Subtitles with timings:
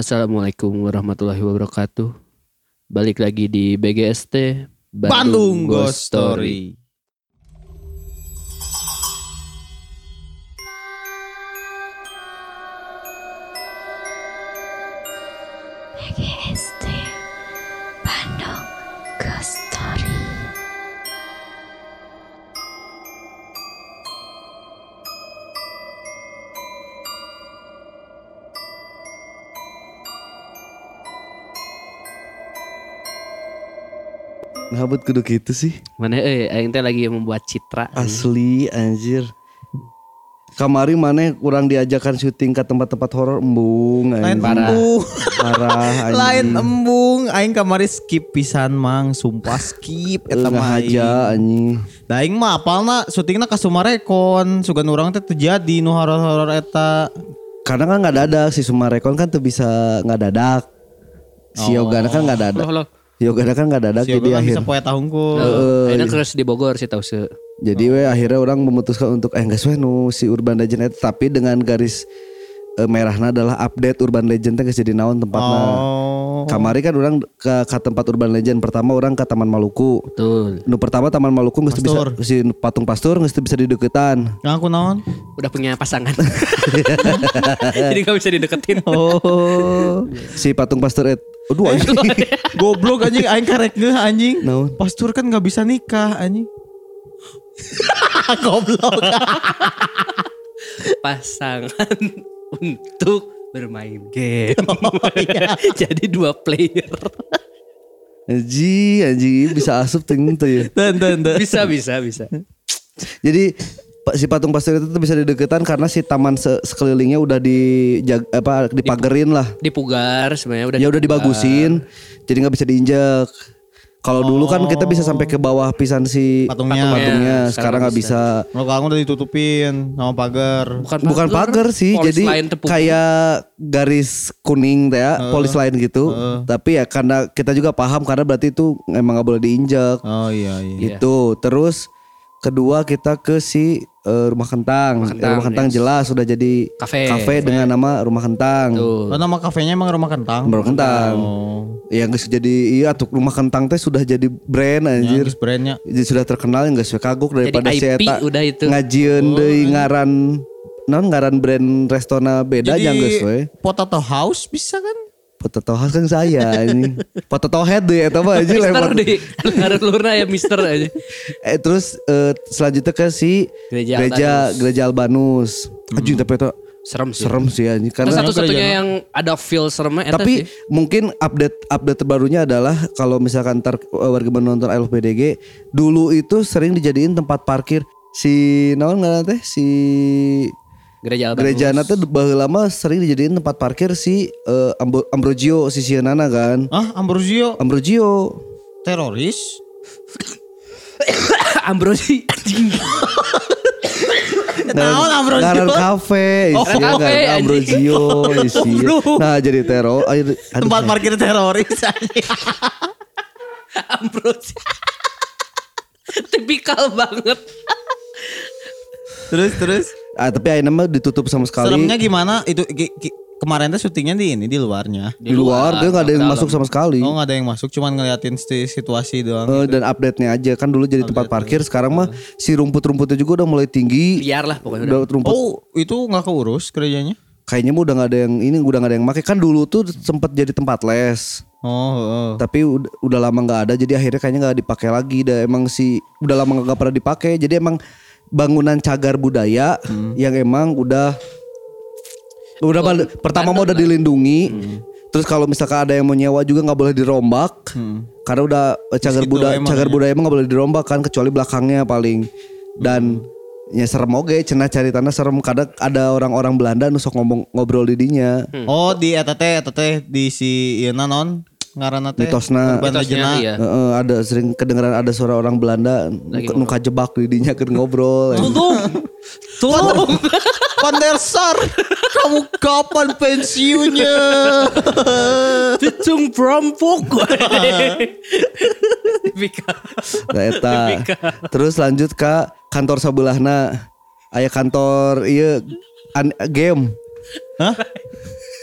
[0.00, 2.16] Assalamualaikum warahmatullahi wabarakatuh.
[2.88, 6.72] Balik lagi di BGST Bandung Ghost Story.
[6.72, 6.79] BGST
[34.80, 37.92] Ngabut kudu gitu sih Mana eh aing teh lagi membuat citra.
[37.92, 39.28] Asli anjir
[40.50, 44.42] Kamari mana kurang diajakan syuting ke tempat-tempat horor embung Lain anjing.
[44.42, 44.66] Parah.
[44.66, 45.02] embung.
[45.38, 45.70] Parah
[46.10, 46.16] anjing.
[46.18, 47.20] Lain embung.
[47.30, 49.14] Aing kamari skip pisan mang.
[49.14, 50.26] Sumpah skip.
[50.26, 54.66] Eta mah aja anjing Da aing mah apalna syutingna ka Sumarekon.
[54.66, 57.12] Sugan urang teh terjadi nu horor-horor eta.
[57.62, 60.62] Karena kan nggak dadak si Sumarekon kan tuh bisa nggak dadak
[61.50, 61.82] Si Oh.
[61.82, 62.86] Yogana kan nggak dadak Loh, loh.
[63.20, 65.26] Si Yogana kan nggak dadak Si jadi kan akhir bisa poe tahunku.
[65.92, 67.28] Aina terus di Bogor sih tahu se.
[67.60, 71.28] Jadi we akhirnya orang memutuskan untuk eh enggak we nu si Urban Legend itu tapi
[71.28, 72.08] dengan garis
[72.80, 75.52] eh, merahna adalah update Urban Legend teh jadi naon tempatna.
[75.52, 76.09] Oh.
[76.46, 80.00] Kamari kan orang ke, ke tempat Urban Legend pertama orang ke Taman Maluku.
[80.12, 80.62] Betul.
[80.64, 84.38] Nu pertama Taman Maluku geus bisa si patung pastur geus bisa dideketan.
[84.46, 85.02] Ngaku naon?
[85.36, 86.14] Udah punya pasangan.
[87.90, 88.80] Jadi gak bisa dideketin.
[88.86, 90.06] Oh.
[90.38, 91.98] Si patung pastur et Aduh anjing.
[92.60, 94.46] Goblok anjing aing karek ngeuh anjing.
[94.46, 94.70] Naon?
[94.78, 96.46] Pastur kan nggak bisa nikah anjing.
[98.44, 99.02] Goblok.
[101.00, 101.72] pasangan
[102.60, 104.54] untuk bermain game.
[105.80, 106.90] Jadi dua player.
[108.30, 110.62] Anjing, anjing bisa asup ting tuh ya.
[110.70, 111.34] Dan dan dan.
[111.34, 112.30] Bisa bisa bisa.
[113.24, 113.58] Jadi
[114.14, 117.98] si patung pastur itu tuh bisa dideketan karena si taman se- sekelilingnya udah di
[118.30, 119.46] apa dipagerin lah.
[119.58, 121.20] Dipugar sebenarnya udah ya udah dipugar.
[121.26, 121.82] dibagusin
[122.26, 123.26] jadi nggak bisa diinjak
[124.00, 126.88] kalau dulu kan kita bisa sampai ke bawah pisan si Patungnya.
[126.88, 127.38] patungnya.
[127.48, 130.66] Sekarang sekarang nggak bisa, Kalau kamu udah ditutupin sama pagar.
[130.80, 132.24] Bukan bukan pagar sih polis jadi
[132.64, 133.20] kayak
[133.60, 134.10] garis
[134.40, 136.10] kuning teh ya polis lain gitu
[136.48, 140.58] tapi ya karena kita juga paham karena berarti itu emang nggak boleh diinjak Oh iya
[140.64, 140.96] iya.
[140.96, 141.86] itu terus
[142.40, 145.74] kedua kita ke si eh, rumah kentang Rumah rumah Kentang, rumah kentang yes.
[145.74, 147.36] jelas sudah jadi Kafe.
[147.40, 149.08] dengan nama rumah kentang Tuh.
[149.08, 150.48] Oh, nama kafenya emang rumah kentang.
[150.48, 151.84] rumah kentang Oh.
[151.88, 155.24] Ya geus jadi iya tuh rumah kentang teh sudah jadi brand Ya, anjir.
[155.26, 155.74] geus brandnya.
[155.82, 158.64] Jadi sudah terkenal yang geus we kagok daripada si IP eta udah itu.
[158.64, 160.10] ngajieun deui ngaran
[160.86, 163.38] non ngaran brand restona beda Jadi yang geus we.
[163.58, 164.96] Potato House bisa kan?
[165.40, 167.00] Potato House kan saya ini.
[167.24, 168.92] Potato Head deh mah anjir Mister lempar.
[168.92, 169.16] di
[169.56, 170.88] ngaruh lurna ya Mister aja.
[171.40, 174.60] Eh terus eh, selanjutnya ke si Gereja gereja Albanus.
[174.60, 175.52] gereja Albanus.
[175.96, 177.28] Anjing tapi eta Serem sih.
[177.28, 180.64] serem sih anjing Kan karena satu-satunya yang ada feel seremnya tapi sih.
[180.72, 185.36] mungkin update update terbarunya adalah kalau misalkan ntar uh, warga menonton BDG
[185.76, 187.84] dulu itu sering dijadiin tempat parkir
[188.16, 188.32] si
[188.80, 189.64] naon ngaran teh si
[191.00, 191.56] Gereja Albanus.
[191.56, 196.68] gereja teh baheula lama sering dijadiin tempat parkir si uh, Ambo- Ambrogio si Sienana kan
[196.68, 198.36] Ah, Ambrosio Ambrogio
[198.84, 199.40] teroris.
[201.64, 202.28] Ambrosi.
[204.70, 205.40] Naon Ambrosio?
[205.42, 207.32] ngaran kafe Oh, isi kafe, kan anjing.
[207.40, 208.00] Ambrogio
[208.44, 209.04] isi Goblok.
[209.18, 212.26] nah jadi teror aduh, aduh, Tempat parkir teroris anjing.
[213.96, 214.52] Ambrosi.
[216.28, 217.38] Tipikal banget.
[219.30, 219.86] terus terus.
[220.20, 221.72] Ah, tapi akhirnya mah ditutup sama sekali.
[221.72, 222.44] Seremnya gimana?
[222.44, 225.16] Itu ki- ki- kemarin tuh syutingnya di ini di luarnya.
[225.16, 227.00] di luar dia nggak ada yang masuk sama sekali.
[227.00, 229.48] Oh nggak ada yang masuk, cuman ngeliatin si- situasi doang.
[229.48, 230.52] Eh, dan update-nya aja.
[230.60, 234.20] Kan dulu jadi tempat parkir sekarang mah si rumput-rumputnya juga udah mulai tinggi.
[234.20, 235.00] Biar lah pokoknya udah.
[235.08, 235.32] rumput.
[235.32, 237.16] Oh itu nggak keurus gerejanya?
[237.50, 239.26] kayaknya mah udah nggak ada yang ini udah nggak ada yang make.
[239.26, 241.42] Kan dulu tuh sempet jadi tempat les.
[241.60, 242.30] Oh, oh.
[242.40, 245.26] tapi udah, udah lama nggak ada jadi akhirnya kayaknya nggak dipakai lagi.
[245.26, 247.32] Dah emang si udah lama nggak pernah dipakai.
[247.36, 247.76] Jadi emang
[248.30, 249.76] bangunan cagar budaya
[250.14, 251.14] yang emang udah
[252.60, 254.40] udah ban- pertama mah udah dilindungi.
[255.10, 257.74] Terus kalau misalkan ada yang mau nyewa juga nggak boleh dirombak.
[258.22, 259.92] Karena udah eh, cagar gitu budaya emang cagar ya.
[259.92, 262.30] budaya emang nggak boleh dirombak kan kecuali belakangnya paling.
[262.78, 263.18] Dan
[263.74, 265.34] ya serem oge cenah cari tanah serem.
[265.42, 268.46] Kadang ada orang-orang Belanda nusok ngomong ngobrol di dinya.
[268.70, 271.42] Oh di eta teh eta teh di si ieu non
[271.78, 272.82] ngaranna teh Mitosna.
[272.82, 273.54] Mitosnya, iya.
[273.54, 278.34] Heeh, ada sering kedengeran ada suara orang Belanda Lagi nu kajebak di dinya keur ngobrol.
[278.34, 279.06] Tolong.
[279.62, 280.10] Tolong.
[280.80, 281.60] Pandersar,
[282.16, 284.16] kamu kapan pensiunnya?
[285.76, 287.04] Cecung perampok.
[289.28, 289.76] Tipikal.
[290.32, 291.04] Nah, eta.
[291.52, 293.92] Terus lanjut ke kantor sebelahna.
[294.32, 295.60] Aya kantor iya
[296.16, 296.96] an- game.
[297.60, 297.76] Hah?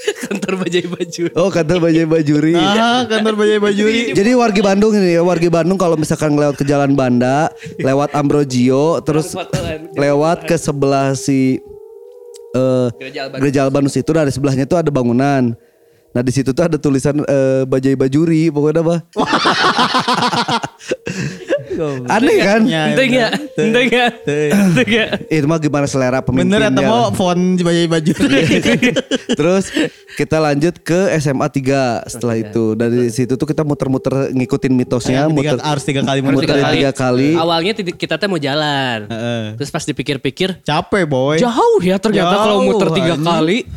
[0.27, 1.23] Kantor bajai baju.
[1.35, 2.55] Oh kantor Bajai Bajuri.
[2.77, 4.01] Ah, kantor Bajai Bajuri.
[4.17, 9.01] Jadi wargi Bandung ini ya, wargi Bandung kalau misalkan lewat ke Jalan Banda, lewat Ambrogio,
[9.03, 9.35] terus
[9.95, 11.59] lewat ke sebelah si
[12.55, 13.39] eh Gereja Albanus.
[13.43, 15.53] Gereja Albanus itu di sebelahnya tuh ada bangunan.
[16.15, 18.95] Nah di situ tuh ada tulisan eh, Bajai Bajuri pokoknya apa?
[22.07, 22.61] Aneh kan?
[22.65, 23.31] Ya, Ente enggak?
[23.57, 24.11] Ente enggak?
[24.25, 25.09] Ente enggak?
[25.29, 26.69] Itu mah gimana selera Bener ya pemimpinnya.
[26.73, 28.41] temu font Bajai Bajuri.
[29.39, 29.65] Terus
[30.17, 32.73] kita lanjut ke SMA 3 setelah itu.
[32.73, 36.47] Dari situ tuh kita muter-muter ngikutin mitosnya, muter harus tiga kali muter.
[36.47, 36.79] tiga kali.
[36.93, 37.29] kali.
[37.35, 39.07] Awalnya kita teh mau jalan.
[39.59, 41.37] Terus pas dipikir-pikir Capek boy.
[41.37, 43.13] jauh ya ternyata kalau muter tiga.
[43.19, 43.67] Nah, kali.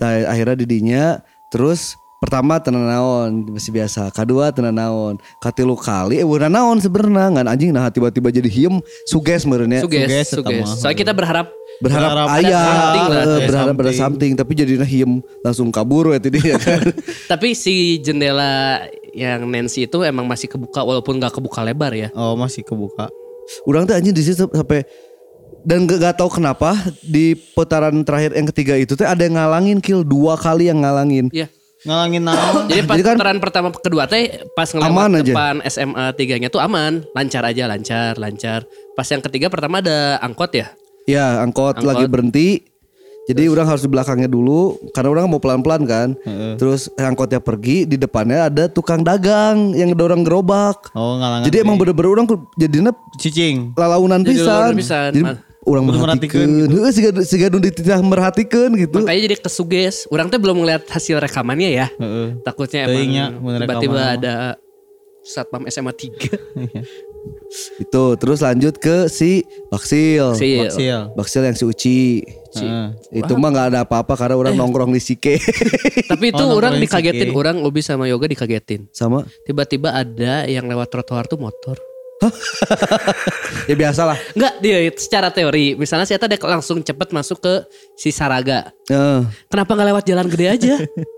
[0.00, 1.04] akhirnya didinya
[1.50, 7.32] terus pertama tenan naon masih biasa kedua tenan naon katilu kali eh beuna naon sebenarnya
[7.32, 8.76] ngan anjing nah tiba-tiba jadi hiem
[9.08, 10.68] suges meureun ya Suges, Suges.
[10.84, 11.48] Soalnya kita berharap
[11.80, 13.96] berharap Berharap ayah something lah, eh, berharap ada something.
[13.96, 16.92] something tapi jadinya hiem langsung kabur ya tadi ya kan
[17.32, 18.84] tapi si jendela
[19.16, 22.08] yang Nancy itu emang masih kebuka walaupun nggak kebuka lebar ya.
[22.14, 23.10] Oh masih kebuka.
[23.66, 24.86] Orang tuh anjing di situ sampai
[25.66, 26.72] dan gak, gak tahu kenapa
[27.04, 31.28] di putaran terakhir yang ketiga itu tuh ada yang ngalangin kill dua kali yang ngalangin.
[31.34, 31.50] Iya.
[31.80, 32.64] Ngalangin naon?
[32.70, 35.24] Jadi pas Jadi kan- putaran pertama kedua teh pas Aman aja.
[35.26, 38.64] depan SMA 3-nya tuh aman, lancar aja, lancar, lancar.
[38.92, 40.68] Pas yang ketiga pertama ada angkot ya.
[41.04, 41.86] Ya angkot, Angkot.
[41.86, 42.48] lagi berhenti.
[43.20, 46.08] Jadi orang harus di belakangnya dulu karena orang mau pelan-pelan kan.
[46.56, 50.90] Terus angkotnya pergi di depannya ada tukang dagang yang dorong gerobak.
[50.92, 51.46] Oh ngalangan.
[51.46, 53.70] Jadi emang bener-bener orang jadinya cicing.
[53.72, 54.44] lalaunan Jadi pisan.
[54.44, 55.10] lalaunan pisan.
[55.12, 56.46] Jadi Ma- orang merhatikan.
[56.48, 59.04] Heeh siga siga nu dititah merhatikan gitu.
[59.04, 60.08] Makanya jadi kesuges.
[60.08, 61.86] Orang tuh belum ngeliat hasil rekamannya ya.
[61.96, 62.40] Heeh.
[62.40, 64.34] Takutnya emang tiba-tiba ada
[65.20, 66.32] satpam SMA 3.
[67.84, 70.32] Itu terus lanjut ke si Baksil.
[70.38, 70.98] Si Baksil.
[71.12, 72.00] Baksil yang si Uci.
[72.56, 72.86] Heeh.
[73.20, 75.36] Itu mah nggak ada apa-apa karena orang nongkrong di Sike.
[76.10, 77.36] Tapi itu Oh, orang dikagetin, Sike.
[77.36, 78.88] orang Obi sama Yoga dikagetin.
[78.90, 81.76] Sama Tiba-tiba ada yang lewat trotoar tuh motor.
[83.70, 84.18] ya biasa lah.
[84.36, 85.72] Enggak, dia secara teori.
[85.74, 87.54] Misalnya saya tadi langsung cepet masuk ke
[87.96, 88.68] si Saraga.
[88.88, 90.74] Eh, Kenapa nggak lewat jalan gede aja?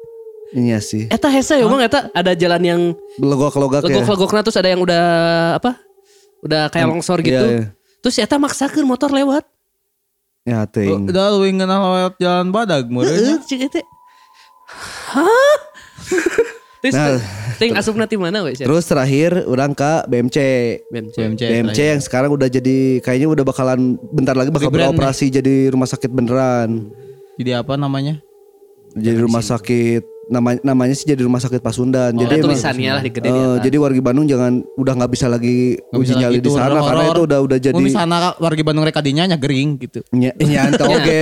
[0.67, 1.11] iya sih.
[1.11, 2.81] Eta hese ya, Bang, eta ada jalan yang
[3.19, 4.03] Legok-legok ya.
[4.03, 5.05] legok-legokna terus ada yang udah
[5.59, 5.81] apa?
[6.43, 7.35] Udah kayak longsor gitu.
[7.35, 7.67] iya, iya.
[8.03, 9.47] Terus eta maksakeun motor lewat.
[10.43, 11.07] Ya ting.
[11.07, 13.39] Udah lu ingin lewat jalan badag Heeh, meureun.
[13.47, 13.83] cik eta.
[15.15, 15.59] Hah?
[16.83, 17.15] Terus Nah,
[17.63, 18.59] ting asupna mana we?
[18.59, 20.37] Terus terakhir orang ke BMC.
[20.91, 21.15] BMC.
[21.15, 21.43] BMC.
[21.47, 25.87] BMC yang sekarang udah jadi kayaknya udah bakalan bentar lagi bakal Rebrand beroperasi jadi rumah
[25.87, 26.91] sakit beneran.
[27.39, 28.19] Jadi apa namanya?
[28.99, 32.11] Jadi rumah sakit namanya namanya sih jadi rumah sakit Pasundan.
[32.11, 33.61] Ada jadi emang- tulisannya lah di gede Eh, di atas.
[33.61, 37.03] jadi warga Bandung jangan udah nggak bisa lagi Nggak uji bisa nyali di sana karena
[37.03, 37.13] horor.
[37.13, 39.99] itu udah udah jadi Mun misalnya warga Bandung rek kadinya nya gering gitu.
[40.13, 41.21] ny- nyata oke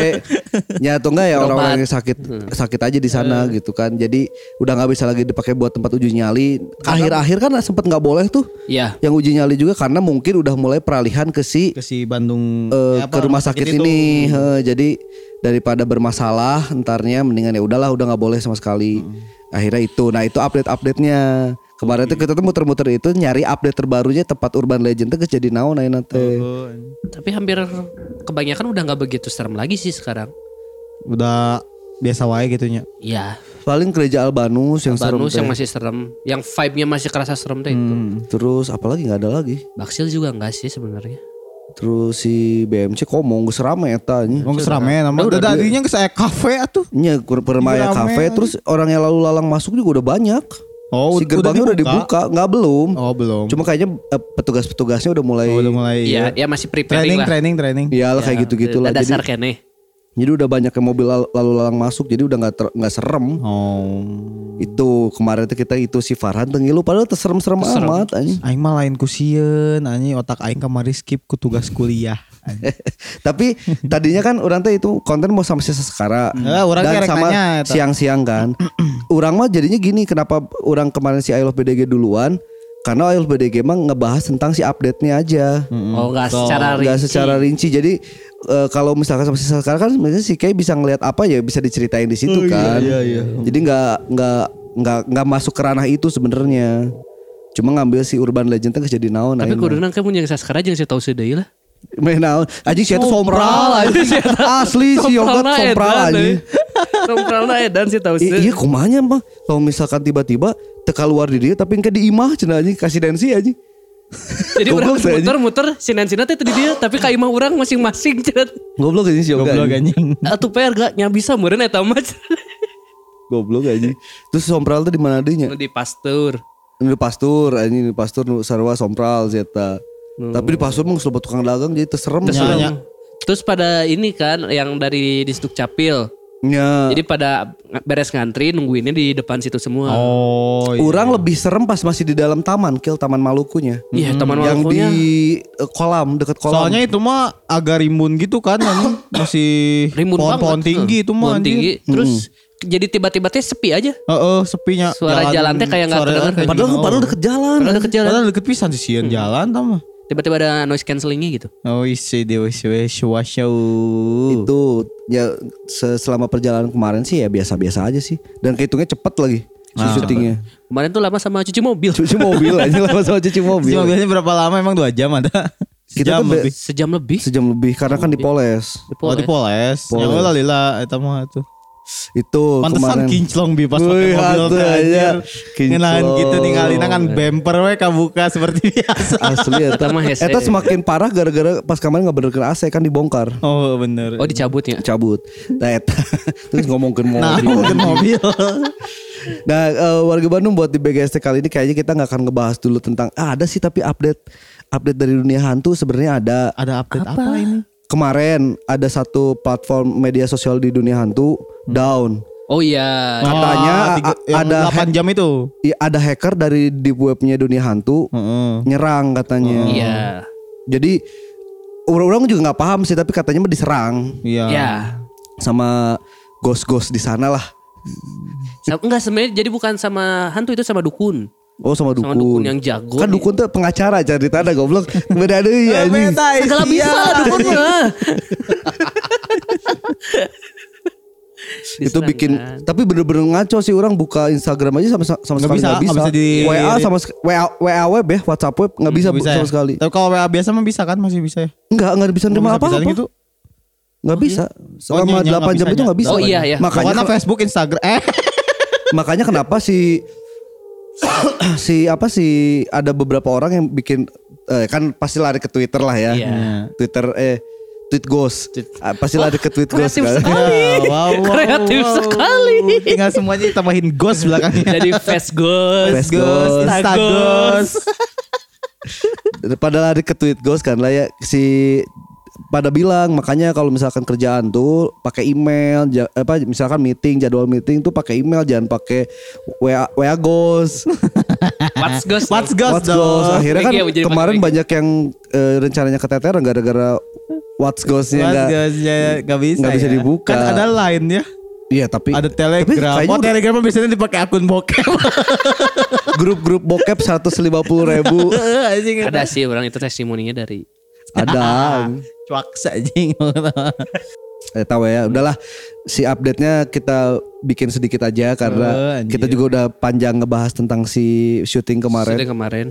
[0.78, 2.16] nyata enggak ya orang-orang yang sakit
[2.50, 6.12] sakit aja di sana gitu kan jadi udah nggak bisa lagi dipakai buat tempat uji
[6.12, 9.00] nyali akhir-akhir kan sempet nggak boleh tuh Iya.
[9.00, 12.76] yang uji nyali juga karena mungkin udah mulai peralihan ke si Ke si Bandung eh,
[12.98, 14.88] eh, apa, ke rumah sakit, ini Heh, jadi
[15.40, 19.00] daripada bermasalah entarnya mendingan ya udahlah udah nggak boleh sama sekali
[19.50, 23.72] akhirnya itu nah itu update update nya kemarin tuh kita tuh muter-muter itu nyari update
[23.74, 26.68] terbarunya tempat urban legend tuh jadi naon ayeuna teh Oh,
[27.08, 27.56] Tapi hampir
[28.22, 30.28] kebanyakan udah nggak begitu serem lagi sih sekarang.
[31.02, 31.64] udah
[31.98, 32.84] biasa wae gitunya.
[32.98, 33.40] Iya.
[33.60, 35.38] paling gereja Albanus yang serem Banus teh.
[35.40, 37.80] yang masih serem, yang vibe-nya masih kerasa serem teh itu.
[37.86, 41.16] Hmm, terus apalagi nggak ada lagi Baksil juga enggak sih sebenarnya.
[41.72, 42.34] Terus si
[42.64, 46.84] BMC komong geus rame eta nya Wong serame nama udah dadinya ke saya kafe atuh.
[46.90, 48.30] nya kur- permaya aja.
[48.30, 50.44] terus orang yang lalu lalang masuk juga udah banyak
[50.90, 53.46] Oh, si gerbangnya udah dibuka nggak belum Oh, belum.
[53.46, 57.26] cuma kayaknya eh, petugas-petugasnya udah mulai Oh, udah mulai Iya, ya masih preparing training, lah.
[57.30, 57.86] training, training.
[57.94, 58.90] Iyalah kayak gitu-gitu lah.
[58.90, 59.69] Udah Jadi, dasar kene.
[60.10, 63.38] Jadi udah banyak yang mobil lal- lalu lalang masuk jadi udah nggak nggak serem.
[63.40, 64.02] Oh.
[64.58, 68.42] Itu kemarin tuh kita itu si Farhan tuh ngilu padahal tuh serem-serem amat anjing.
[68.42, 72.18] Aing mah lain ku sieun, anjing otak aing kamari skip ku tugas kuliah.
[73.26, 73.54] Tapi
[73.86, 77.28] tadinya kan orang tuh itu konten mau sama si Seskara Eh, urang dan sama
[77.62, 78.52] siang-siang kan.
[79.08, 82.36] orang mah jadinya gini kenapa orang kemarin si I Love BDG duluan?
[82.80, 85.68] Karena I Love BDG mah ngebahas tentang si update-nya aja.
[85.68, 87.04] Oh, enggak secara Nggak rinci.
[87.04, 87.66] secara rinci.
[87.68, 87.92] Jadi
[88.48, 91.60] eh, kalau misalkan sama si sekarang kan sebenarnya si Kay bisa ngelihat apa ya bisa
[91.60, 92.80] diceritain di situ kan.
[93.44, 94.42] Jadi nggak nggak
[94.80, 96.88] nggak nggak masuk ke ranah itu sebenarnya.
[97.52, 100.88] Cuma ngambil si urban legend teh jadi naon Tapi kudu kamu yang saskara jeung saya
[100.88, 101.59] tahu sedeui lah.
[101.98, 102.46] Main naon.
[102.62, 104.08] Anjing sia teh sompral anjing.
[104.40, 106.28] Asli si yoga Sompralna sompral edan, anjing.
[106.28, 106.38] eh.
[107.08, 108.30] Sompralna edan sih tahu sih.
[108.30, 110.54] Iya kumanya mah kalau misalkan tiba-tiba
[110.86, 113.56] teka luar di dia tapi engke di imah cenah anjing kasih densi anjing.
[114.58, 118.50] Jadi orang muter-muter sinan-sinan teh di dia, tapi ka imah urang masing-masing cenah.
[118.74, 119.54] Goblok anjing si yoga.
[119.54, 120.18] Goblok anjing.
[120.26, 121.94] Atuh PR gak nya bisa meureun eta mah.
[123.30, 123.94] Goblok aja.
[124.34, 125.46] Terus sompral tuh di mana adanya?
[125.46, 126.42] Nu di pastur.
[126.80, 129.28] Ini pastur, ini di pastur nu sarwa sompral
[130.22, 130.36] zeta.
[130.36, 132.22] Tapi di pastur mah slobat tukang dagang jadi terserem.
[132.22, 132.70] Terus, Ya, ya.
[133.22, 136.12] terus pada ini kan yang dari di Stuk Capil.
[136.40, 136.88] Ya.
[136.88, 137.52] Jadi pada
[137.84, 139.92] beres ngantri nungguinnya di depan situ semua.
[139.92, 140.80] Oh, iya.
[140.80, 143.84] Orang lebih serem pas masih di dalam taman, kill taman Malukunya.
[143.92, 144.88] Iya, teman yang di Malukunya.
[145.36, 146.64] eh, kolam deket kolam.
[146.64, 148.56] Soalnya itu mah agak rimbun gitu kan.
[149.12, 151.36] Masih rimbun pohon-pohon tinggi itu mah.
[151.36, 151.76] Pohon tinggi.
[151.84, 153.92] Terus jadi tiba-tiba teh sepi aja.
[153.92, 154.96] Heeh, sepinya.
[154.96, 156.48] Suara jalan teh kayak nggak suara kedengeran.
[156.48, 157.58] padahal padahal deket jalan.
[157.60, 158.08] Padahal deket jalan.
[158.08, 159.80] Padahal deket pisan sih sieun jalan tau mah.
[160.10, 161.46] Tiba-tiba ada noise cancellingnya gitu.
[161.62, 163.54] Oh isi dewa shwa show.
[164.34, 165.30] Itu ya
[165.70, 168.18] se- selama perjalanan kemarin sih ya biasa-biasa aja sih.
[168.42, 169.40] Dan kehitungnya cepet lagi
[169.70, 169.94] si Nah.
[169.94, 170.34] syutingnya.
[170.66, 171.94] Kemarin tuh lama sama cuci mobil.
[171.94, 173.70] Cuci mobil aja lama sama cuci mobil.
[173.70, 175.30] Si mobilnya berapa lama emang dua jam ada?
[175.86, 176.50] Kita Sejam tuh lebih.
[176.50, 177.18] Sejam lebih.
[177.22, 178.82] Sejam lebih karena kan dipoles.
[178.98, 179.86] Oh di poles.
[179.86, 180.06] Poles.
[180.10, 181.46] Yang lah lila eta mah tuh.
[182.12, 183.06] Itu Pantesan kemarin.
[183.06, 184.74] kinclong bi pas Wih, pakai mobil teh aja.
[184.74, 185.16] anjir.
[185.52, 185.72] Kinclong.
[185.76, 189.14] Ngenahan gitu ningalina kan bumper we kabuka seperti biasa.
[189.20, 189.76] Asli eta.
[189.76, 190.22] Eta mah hese.
[190.22, 193.30] Eta semakin parah gara-gara pas kemarin nggak bener ke AC kan dibongkar.
[193.40, 194.16] Oh bener.
[194.16, 194.78] Oh dicabut ya.
[194.80, 195.20] Cabut.
[195.52, 195.94] Nah, eta.
[196.50, 197.22] Terus ngomongin mobil.
[197.22, 198.20] Nah, mungkin mobil.
[199.44, 202.80] Nah, eh, warga Bandung buat di BGST kali ini kayaknya kita nggak akan ngebahas dulu
[202.80, 204.16] tentang ah, ada sih tapi update
[204.72, 206.40] update dari dunia hantu sebenarnya ada.
[206.56, 207.60] Ada update apa, ini?
[207.90, 211.34] Kemarin ada satu platform media sosial di dunia hantu
[211.66, 212.22] down.
[212.46, 213.18] Oh iya.
[213.18, 215.50] Katanya tiga- yang ada 8 jam itu.
[215.60, 218.62] Ya, ada hacker dari deep webnya dunia hantu Heeh.
[218.64, 219.66] nyerang katanya.
[219.66, 219.98] Iya.
[220.66, 221.02] Jadi
[221.86, 224.46] orang-orang juga nggak paham sih tapi katanya mah diserang Iya.
[224.46, 224.70] Ya.
[225.38, 225.98] sama
[226.40, 227.42] ghost-ghost di sana lah.
[228.66, 231.26] Enggak sebenarnya jadi bukan sama hantu itu sama dukun.
[231.60, 232.08] Oh sama dukun.
[232.08, 234.88] Sama dukun yang jago Kan dukun tuh pengacara cari tanda goblok.
[235.10, 236.16] Beda deh ya anjing.
[236.40, 237.84] Segala bisa lah dukun mah.
[241.80, 242.60] Itu bikin kan.
[242.62, 245.92] tapi bener-bener ngaco sih orang buka Instagram aja sama sama Nggak sekali bisa, nggak bisa.
[245.96, 249.48] bisa di- WA sama WA WA web ya, WhatsApp web nggak bisa, Nggak sama ya?
[249.48, 249.74] sekali.
[249.80, 251.50] Tapi kalau WA biasa mah bisa kan masih bisa ya.
[251.68, 252.86] Enggak, enggak bisa nerima bisa apa-apa.
[252.86, 253.04] gitu.
[254.00, 254.44] Nggak bisa.
[254.78, 256.12] Selama iya, iya, 8 nggak jam bisa itu nggak bisa.
[256.12, 256.56] Oh, iya, iya.
[256.56, 258.00] Makanya Facebook, Instagram eh
[258.90, 260.02] makanya kenapa si
[261.64, 264.08] si apa sih ada beberapa orang yang bikin
[264.50, 266.12] eh, kan pasti lari ke Twitter lah ya.
[266.16, 266.30] Iya.
[266.76, 267.36] Twitter eh
[267.90, 268.54] tweet ghost.
[268.78, 270.14] Ah, pasti lari ke tweet ghost kreatif kan.
[270.22, 270.86] sekali.
[270.92, 271.96] wow, wow, Kreatif wow.
[271.98, 272.56] sekali.
[272.86, 274.78] Tinggal semuanya ditambahin ghost belakangnya.
[274.78, 275.94] Jadi face ghost.
[275.98, 276.70] Face ghost, ghost.
[276.70, 277.74] Insta ghost.
[279.60, 281.42] pada lari ke tweet ghost kan lah ya si
[282.50, 287.78] pada bilang makanya kalau misalkan kerjaan tuh pakai email ja- apa misalkan meeting jadwal meeting
[287.78, 289.06] tuh pakai email jangan pakai
[289.58, 290.90] WA WA ghost
[291.80, 292.26] What's ghost?
[292.28, 294.86] What's ghost What's ghost akhirnya kan jadi kemarin banyak yang
[295.30, 296.98] eh, rencananya keteteran gara-gara
[297.56, 299.92] What's ghostnya What's nggak ghostnya nggak bisa nggak bisa ya.
[299.92, 300.32] dibuka.
[300.32, 301.22] Kan ada line ya.
[301.70, 302.76] iya tapi Ada tapi telegram.
[302.98, 304.82] kayaknya Oh udah- telegram biasanya dipakai akun bokep.
[306.20, 307.30] grup-grup bokep 150
[307.86, 308.18] ribu
[308.74, 310.66] Anjing Ada sih orang itu testimoninya dari
[311.10, 311.86] ada
[312.30, 313.10] Cuak anjing.
[314.56, 315.36] Eh tahu ya, udahlah
[315.84, 321.38] si update-nya kita bikin sedikit aja karena Oh, kita juga udah panjang ngebahas tentang si
[321.44, 322.16] syuting kemarin.
[322.16, 322.66] Sudah kemarin.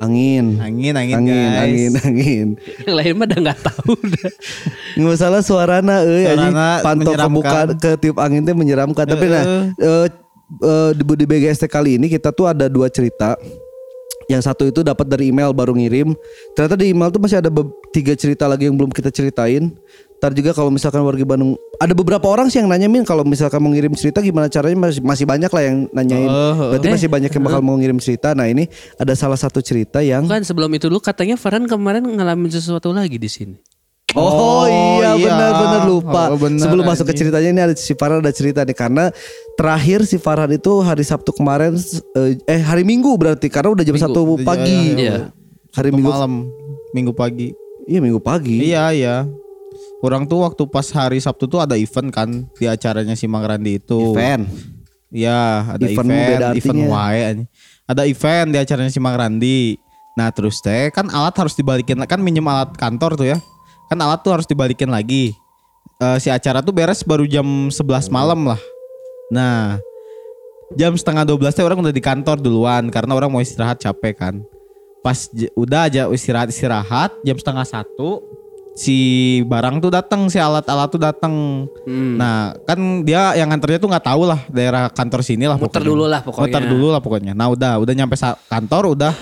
[0.00, 0.56] Angin.
[0.62, 1.60] Angin, angin, angin, guys.
[1.60, 2.48] angin, angin.
[2.86, 3.92] Yang lain mah udah nggak tahu.
[4.96, 7.66] Nggak salah suarana euy anjing Suarana pantau ke muka menyeramkan.
[7.76, 9.04] ke tiup angin teh menyeramkan.
[9.04, 9.44] Tapi nah
[9.76, 10.06] eh,
[10.62, 13.36] eh, di di BGST kali ini kita tuh ada dua cerita.
[14.30, 16.14] Yang satu itu dapat dari email baru ngirim.
[16.54, 17.50] Ternyata di email tuh masih ada
[17.90, 19.74] tiga cerita lagi yang belum kita ceritain.
[20.20, 23.56] Ntar juga kalau misalkan warga Bandung ada beberapa orang sih yang nanya min kalau misalkan
[23.56, 26.28] mau ngirim cerita gimana caranya masih masih banyak lah yang nanyain.
[26.28, 28.36] Oh, Berarti masih banyak yang bakal mau ngirim cerita.
[28.36, 28.68] Nah ini
[29.00, 33.16] ada salah satu cerita yang Bukan sebelum itu dulu katanya Farhan kemarin ngalamin sesuatu lagi
[33.16, 33.56] di sini.
[34.12, 35.22] Oh, Oh, iya iya.
[35.22, 36.22] benar-benar lupa.
[36.34, 39.14] Oh, benar, Sebelum masuk ke ceritanya ini ada si Farhan ada cerita nih karena
[39.54, 41.78] terakhir si Farhan itu hari Sabtu kemarin
[42.18, 44.06] eh, eh hari Minggu berarti karena udah jam Minggu.
[44.10, 44.80] satu Iya, pagi.
[44.90, 45.16] iya, iya.
[45.70, 46.10] Hari Minggu.
[46.10, 46.32] malam,
[46.90, 47.54] minggu pagi.
[47.86, 48.58] Iya Minggu pagi.
[48.66, 49.16] Iya, iya.
[50.00, 53.78] Orang tuh waktu pas hari Sabtu tuh ada event kan di acaranya si Mang Randi
[53.78, 54.10] itu.
[54.10, 54.48] Event.
[55.10, 57.20] Iya, ada Event event, beda event, wae.
[57.84, 59.74] Ada event di acaranya si Mang Randi.
[60.14, 63.38] Nah, terus teh kan alat harus dibalikin kan minjem alat kantor tuh ya.
[63.90, 65.34] Kan alat tuh harus dibalikin lagi.
[66.00, 68.60] Eh, si acara tuh beres baru jam 11 malam lah.
[69.34, 69.82] Nah,
[70.78, 74.34] jam setengah 12 teh orang udah di kantor duluan karena orang mau istirahat capek kan.
[75.02, 75.26] Pas
[75.58, 78.22] udah aja istirahat istirahat jam setengah satu
[78.78, 78.96] si
[79.44, 81.66] barang tuh datang si alat-alat tuh datang.
[81.84, 82.16] Hmm.
[82.16, 85.58] Nah kan dia yang nganternya tuh nggak tahu lah daerah kantor sini lah.
[85.58, 85.90] Muter pokoknya.
[85.90, 86.46] dulu lah pokoknya.
[86.46, 87.32] Muter dulu lah pokoknya.
[87.34, 88.16] Nah udah udah nyampe
[88.48, 89.12] kantor udah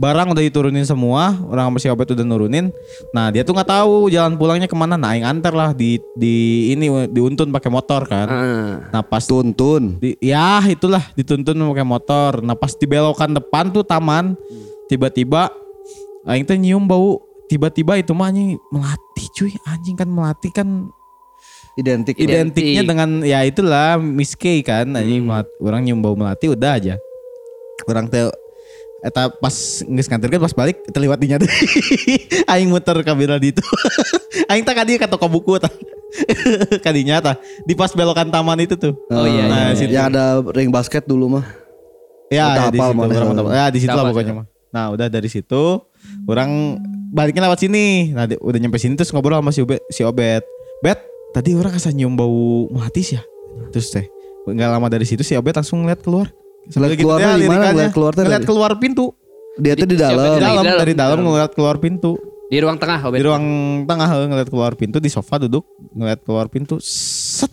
[0.00, 2.72] barang udah diturunin semua, orang sama si Obet udah nurunin.
[3.14, 4.96] Nah dia tuh nggak tahu jalan pulangnya ke mana.
[4.98, 8.28] Nah aing antar lah di di ini diuntun pakai motor kan.
[8.28, 8.72] Ah.
[8.90, 10.00] Nah pas Tuntun.
[10.02, 12.42] di, ya itulah dituntun pakai motor.
[12.42, 14.34] Nah pas di belokan depan tuh taman,
[14.90, 15.52] tiba-tiba
[16.26, 17.22] aing teh nyium bau.
[17.46, 19.52] Tiba-tiba itu mah anjing melati cuy.
[19.68, 20.88] Anjing kan melati kan
[21.72, 22.20] Identik.
[22.20, 22.88] identiknya Identik.
[22.88, 27.00] dengan ya itulah Miss K kan anjing melat- orang nyium bau melati udah aja
[27.88, 28.28] orang teh
[29.02, 31.50] eta pas geus nganterkeun pas balik terliwat dinya teh
[32.54, 33.62] aing muter ka bira di itu.
[34.50, 35.70] Aing tak kadieu ka toko buku tah
[36.86, 38.94] kadinya tah di pas belokan taman itu tuh.
[39.10, 39.92] Oh, iya, nah, iya, situ.
[39.92, 41.46] Yang ada ring basket dulu mah.
[42.32, 44.38] ya Udah di hafal situ ya di situ lah pokoknya ya.
[44.40, 44.46] mah.
[44.72, 45.62] Nah udah dari situ
[46.24, 46.80] orang
[47.12, 48.12] baliknya lewat sini.
[48.14, 50.46] Nah di- udah nyampe sini terus ngobrol sama si Obet si Obet.
[50.80, 51.02] Bet
[51.36, 53.22] tadi orang asa nyium bau melati sih ya?
[53.74, 54.06] Terus teh
[54.48, 56.28] nggak lama dari situ si Obet langsung ngeliat keluar
[56.70, 57.64] Sambil keluarnya teh di mana?
[57.74, 59.06] Ngeliat keluar teh ngeliat keluar pintu
[59.58, 60.38] Dia tuh di dalam.
[60.38, 62.14] Di dalam dari dalam ngeliat keluar pintu
[62.52, 63.16] Di ruang tengah, Obet.
[63.16, 63.44] di ruang
[63.88, 65.64] tengah eh, ngeliat keluar pintu di sofa duduk
[65.96, 67.48] ngeliat keluar pintu set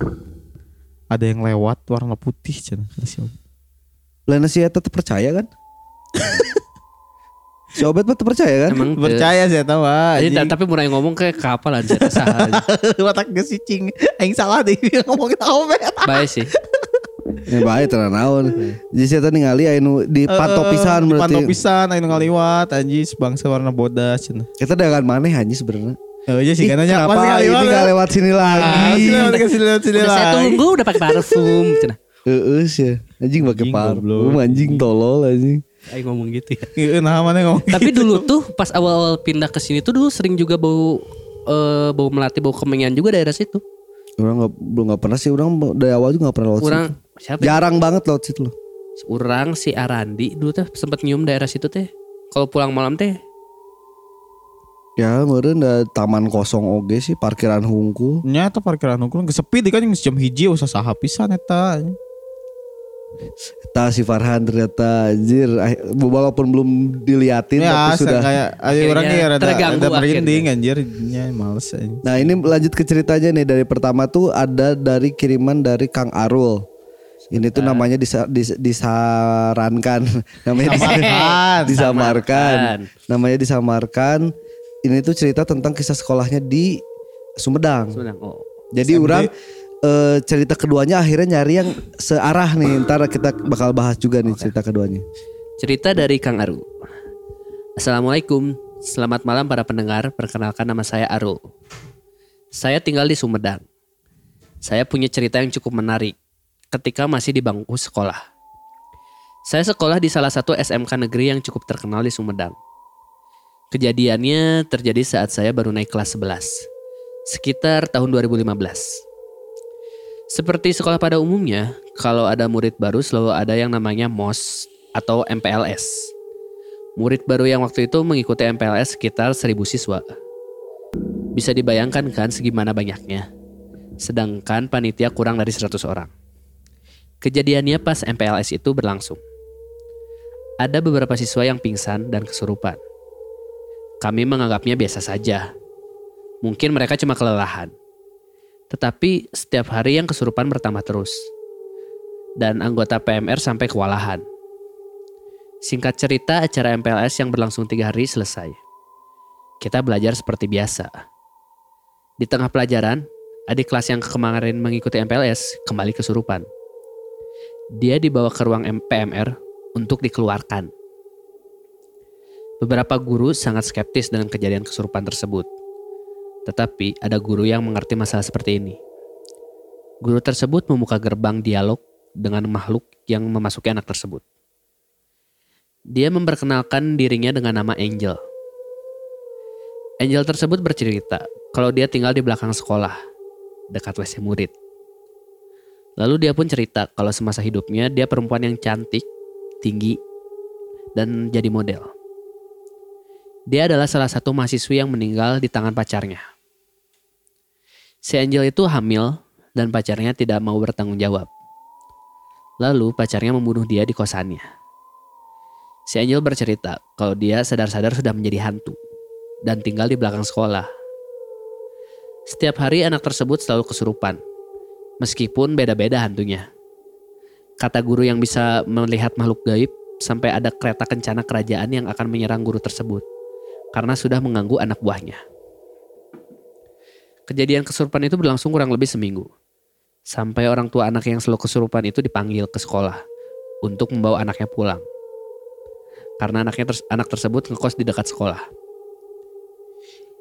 [1.09, 3.39] ada yang lewat warna putih cenah si Obet.
[4.29, 5.45] Lena si Eta tuh percaya kan?
[7.75, 8.71] si Obet mah percaya kan?
[8.77, 9.81] Emang percaya sih tahu
[10.21, 12.49] Jadi, ta- tapi mulai ngomong kayak kapal aja saha.
[13.09, 13.89] Watak geus cicing.
[14.21, 14.77] Aing salah deh
[15.09, 15.81] ngomongin Obet.
[16.05, 16.45] Baik sih.
[17.45, 18.45] Ya baik tenan naon.
[18.89, 21.23] Jadi si Eta ningali anu di pantau pisan Di berarti.
[21.23, 24.45] Pantau pisan aing nu ngaliwat anjis bangsa warna bodas cenah.
[24.55, 25.95] Kita dengan maneh anjing sebenarnya.
[26.27, 29.01] Oh iya sih Ih, kan nanya kenapa ini gak lewat sini Ah, lagi?
[29.01, 31.65] sini lewat ke sini lewat sini Udah saya tunggu udah pakai parfum.
[31.81, 31.97] Cenah.
[32.27, 32.93] Heeh sih.
[33.17, 35.63] Anjing pakai parfum, anjing tolol anjing.
[35.89, 36.65] Ayo ngomong gitu ya.
[36.75, 37.63] Iya, Nah mana ngomong.
[37.65, 40.99] Tapi dulu tuh pas awal-awal pindah ke sini tuh dulu sering juga bau
[41.47, 43.57] eh, bau melati, bau kemenyan juga daerah situ.
[44.19, 45.49] Orang nggak belum nggak pernah sih orang
[45.79, 47.23] dari awal juga nggak pernah lewat Orang situ.
[47.23, 47.39] siapa?
[47.39, 47.45] ya?
[47.47, 48.53] Jarang banget lewat situ loh.
[49.07, 51.88] Orang si Arandi dulu tuh sempat nyium daerah situ teh.
[52.29, 53.15] Kalau pulang malam teh
[54.99, 58.19] Ya meureun da taman kosong oge sih parkiran hungkul.
[58.27, 61.79] Nyata parkiran hukum geus sepi di kan yang jam hiji usah saha pisan eta.
[63.69, 66.69] Ta si Farhan ternyata anjir ah, walaupun belum
[67.01, 68.22] diliatin Ya tapi sudah.
[68.22, 72.00] kayak ayo Akhirnya orang nih rada terganggu ada merinding anjir nya males anjing.
[72.00, 76.63] Nah ini lanjut ke ceritanya nih dari pertama tuh ada dari kiriman dari Kang Arul.
[77.27, 80.01] Ini tuh namanya disa- dis- disarankan,
[80.48, 81.61] namanya dis- Disamarkan.
[81.67, 82.55] disamarkan,
[83.05, 84.19] namanya disamarkan.
[84.79, 86.79] Ini tuh cerita tentang kisah sekolahnya di
[87.35, 87.91] Sumedang.
[87.91, 88.39] sebenarnya oh.
[88.69, 89.25] Jadi orang
[89.83, 92.83] eh, cerita keduanya akhirnya nyari yang searah nih.
[92.83, 95.01] Ntar kita bakal bahas juga nih cerita keduanya.
[95.59, 96.63] Cerita dari Kang Aru.
[97.75, 100.11] Assalamualaikum, selamat malam para pendengar.
[100.15, 101.39] Perkenalkan nama saya Aru.
[102.51, 103.63] Saya tinggal di Sumedang.
[104.59, 106.20] Saya punya cerita yang cukup menarik
[106.68, 108.18] ketika masih di bangku sekolah.
[109.48, 112.51] Saya sekolah di salah satu SMK negeri yang cukup terkenal di Sumedang.
[113.72, 116.42] Kejadiannya terjadi saat saya baru naik kelas 11,
[117.37, 119.08] sekitar tahun 2015.
[120.29, 125.81] Seperti sekolah pada umumnya, kalau ada murid baru selalu ada yang namanya MOS atau MPLS.
[127.01, 130.05] Murid baru yang waktu itu mengikuti MPLS sekitar 1000 siswa.
[131.33, 133.33] Bisa dibayangkan kan segimana banyaknya.
[133.98, 136.13] Sedangkan panitia kurang dari 100 orang.
[137.25, 139.18] Kejadiannya pas MPLS itu berlangsung.
[140.61, 142.77] Ada beberapa siswa yang pingsan dan kesurupan.
[143.98, 145.57] Kami menganggapnya biasa saja.
[146.46, 147.74] Mungkin mereka cuma kelelahan.
[148.70, 151.10] Tetapi setiap hari yang kesurupan bertambah terus.
[152.38, 154.22] Dan anggota PMR sampai kewalahan.
[155.60, 158.48] Singkat cerita, acara MPLS yang berlangsung tiga hari selesai.
[159.60, 160.88] Kita belajar seperti biasa.
[162.16, 163.03] Di tengah pelajaran,
[163.51, 166.48] adik kelas yang kemarin mengikuti MPLS kembali kesurupan.
[167.75, 169.36] Dia dibawa ke ruang PMR
[169.75, 170.72] untuk dikeluarkan.
[172.64, 175.58] Beberapa guru sangat skeptis dengan kejadian kesurupan tersebut.
[176.47, 178.75] Tetapi ada guru yang mengerti masalah seperti ini.
[179.99, 181.83] Guru tersebut membuka gerbang dialog
[182.15, 184.23] dengan makhluk yang memasuki anak tersebut.
[185.83, 188.15] Dia memperkenalkan dirinya dengan nama Angel.
[189.99, 191.19] Angel tersebut bercerita
[191.51, 192.95] kalau dia tinggal di belakang sekolah,
[193.73, 194.51] dekat WC murid.
[195.99, 199.03] Lalu dia pun cerita kalau semasa hidupnya dia perempuan yang cantik,
[199.59, 199.99] tinggi,
[200.95, 201.99] dan jadi model.
[203.50, 206.22] Dia adalah salah satu mahasiswi yang meninggal di tangan pacarnya.
[207.98, 209.18] Si Angel itu hamil
[209.57, 211.25] dan pacarnya tidak mau bertanggung jawab.
[212.62, 214.46] Lalu pacarnya membunuh dia di kosannya.
[215.90, 218.77] Si Angel bercerita kalau dia sadar-sadar sudah menjadi hantu
[219.42, 220.70] dan tinggal di belakang sekolah.
[222.29, 224.22] Setiap hari anak tersebut selalu kesurupan,
[225.01, 226.53] meskipun beda-beda hantunya.
[227.57, 232.46] Kata guru yang bisa melihat makhluk gaib, sampai ada kereta kencana kerajaan yang akan menyerang
[232.46, 233.01] guru tersebut
[233.74, 235.18] karena sudah mengganggu anak buahnya.
[237.29, 239.29] Kejadian kesurupan itu berlangsung kurang lebih seminggu.
[240.01, 242.98] Sampai orang tua anak yang selalu kesurupan itu dipanggil ke sekolah
[243.62, 244.82] untuk membawa anaknya pulang.
[246.18, 248.42] Karena anaknya ters- anak tersebut ngekos di dekat sekolah.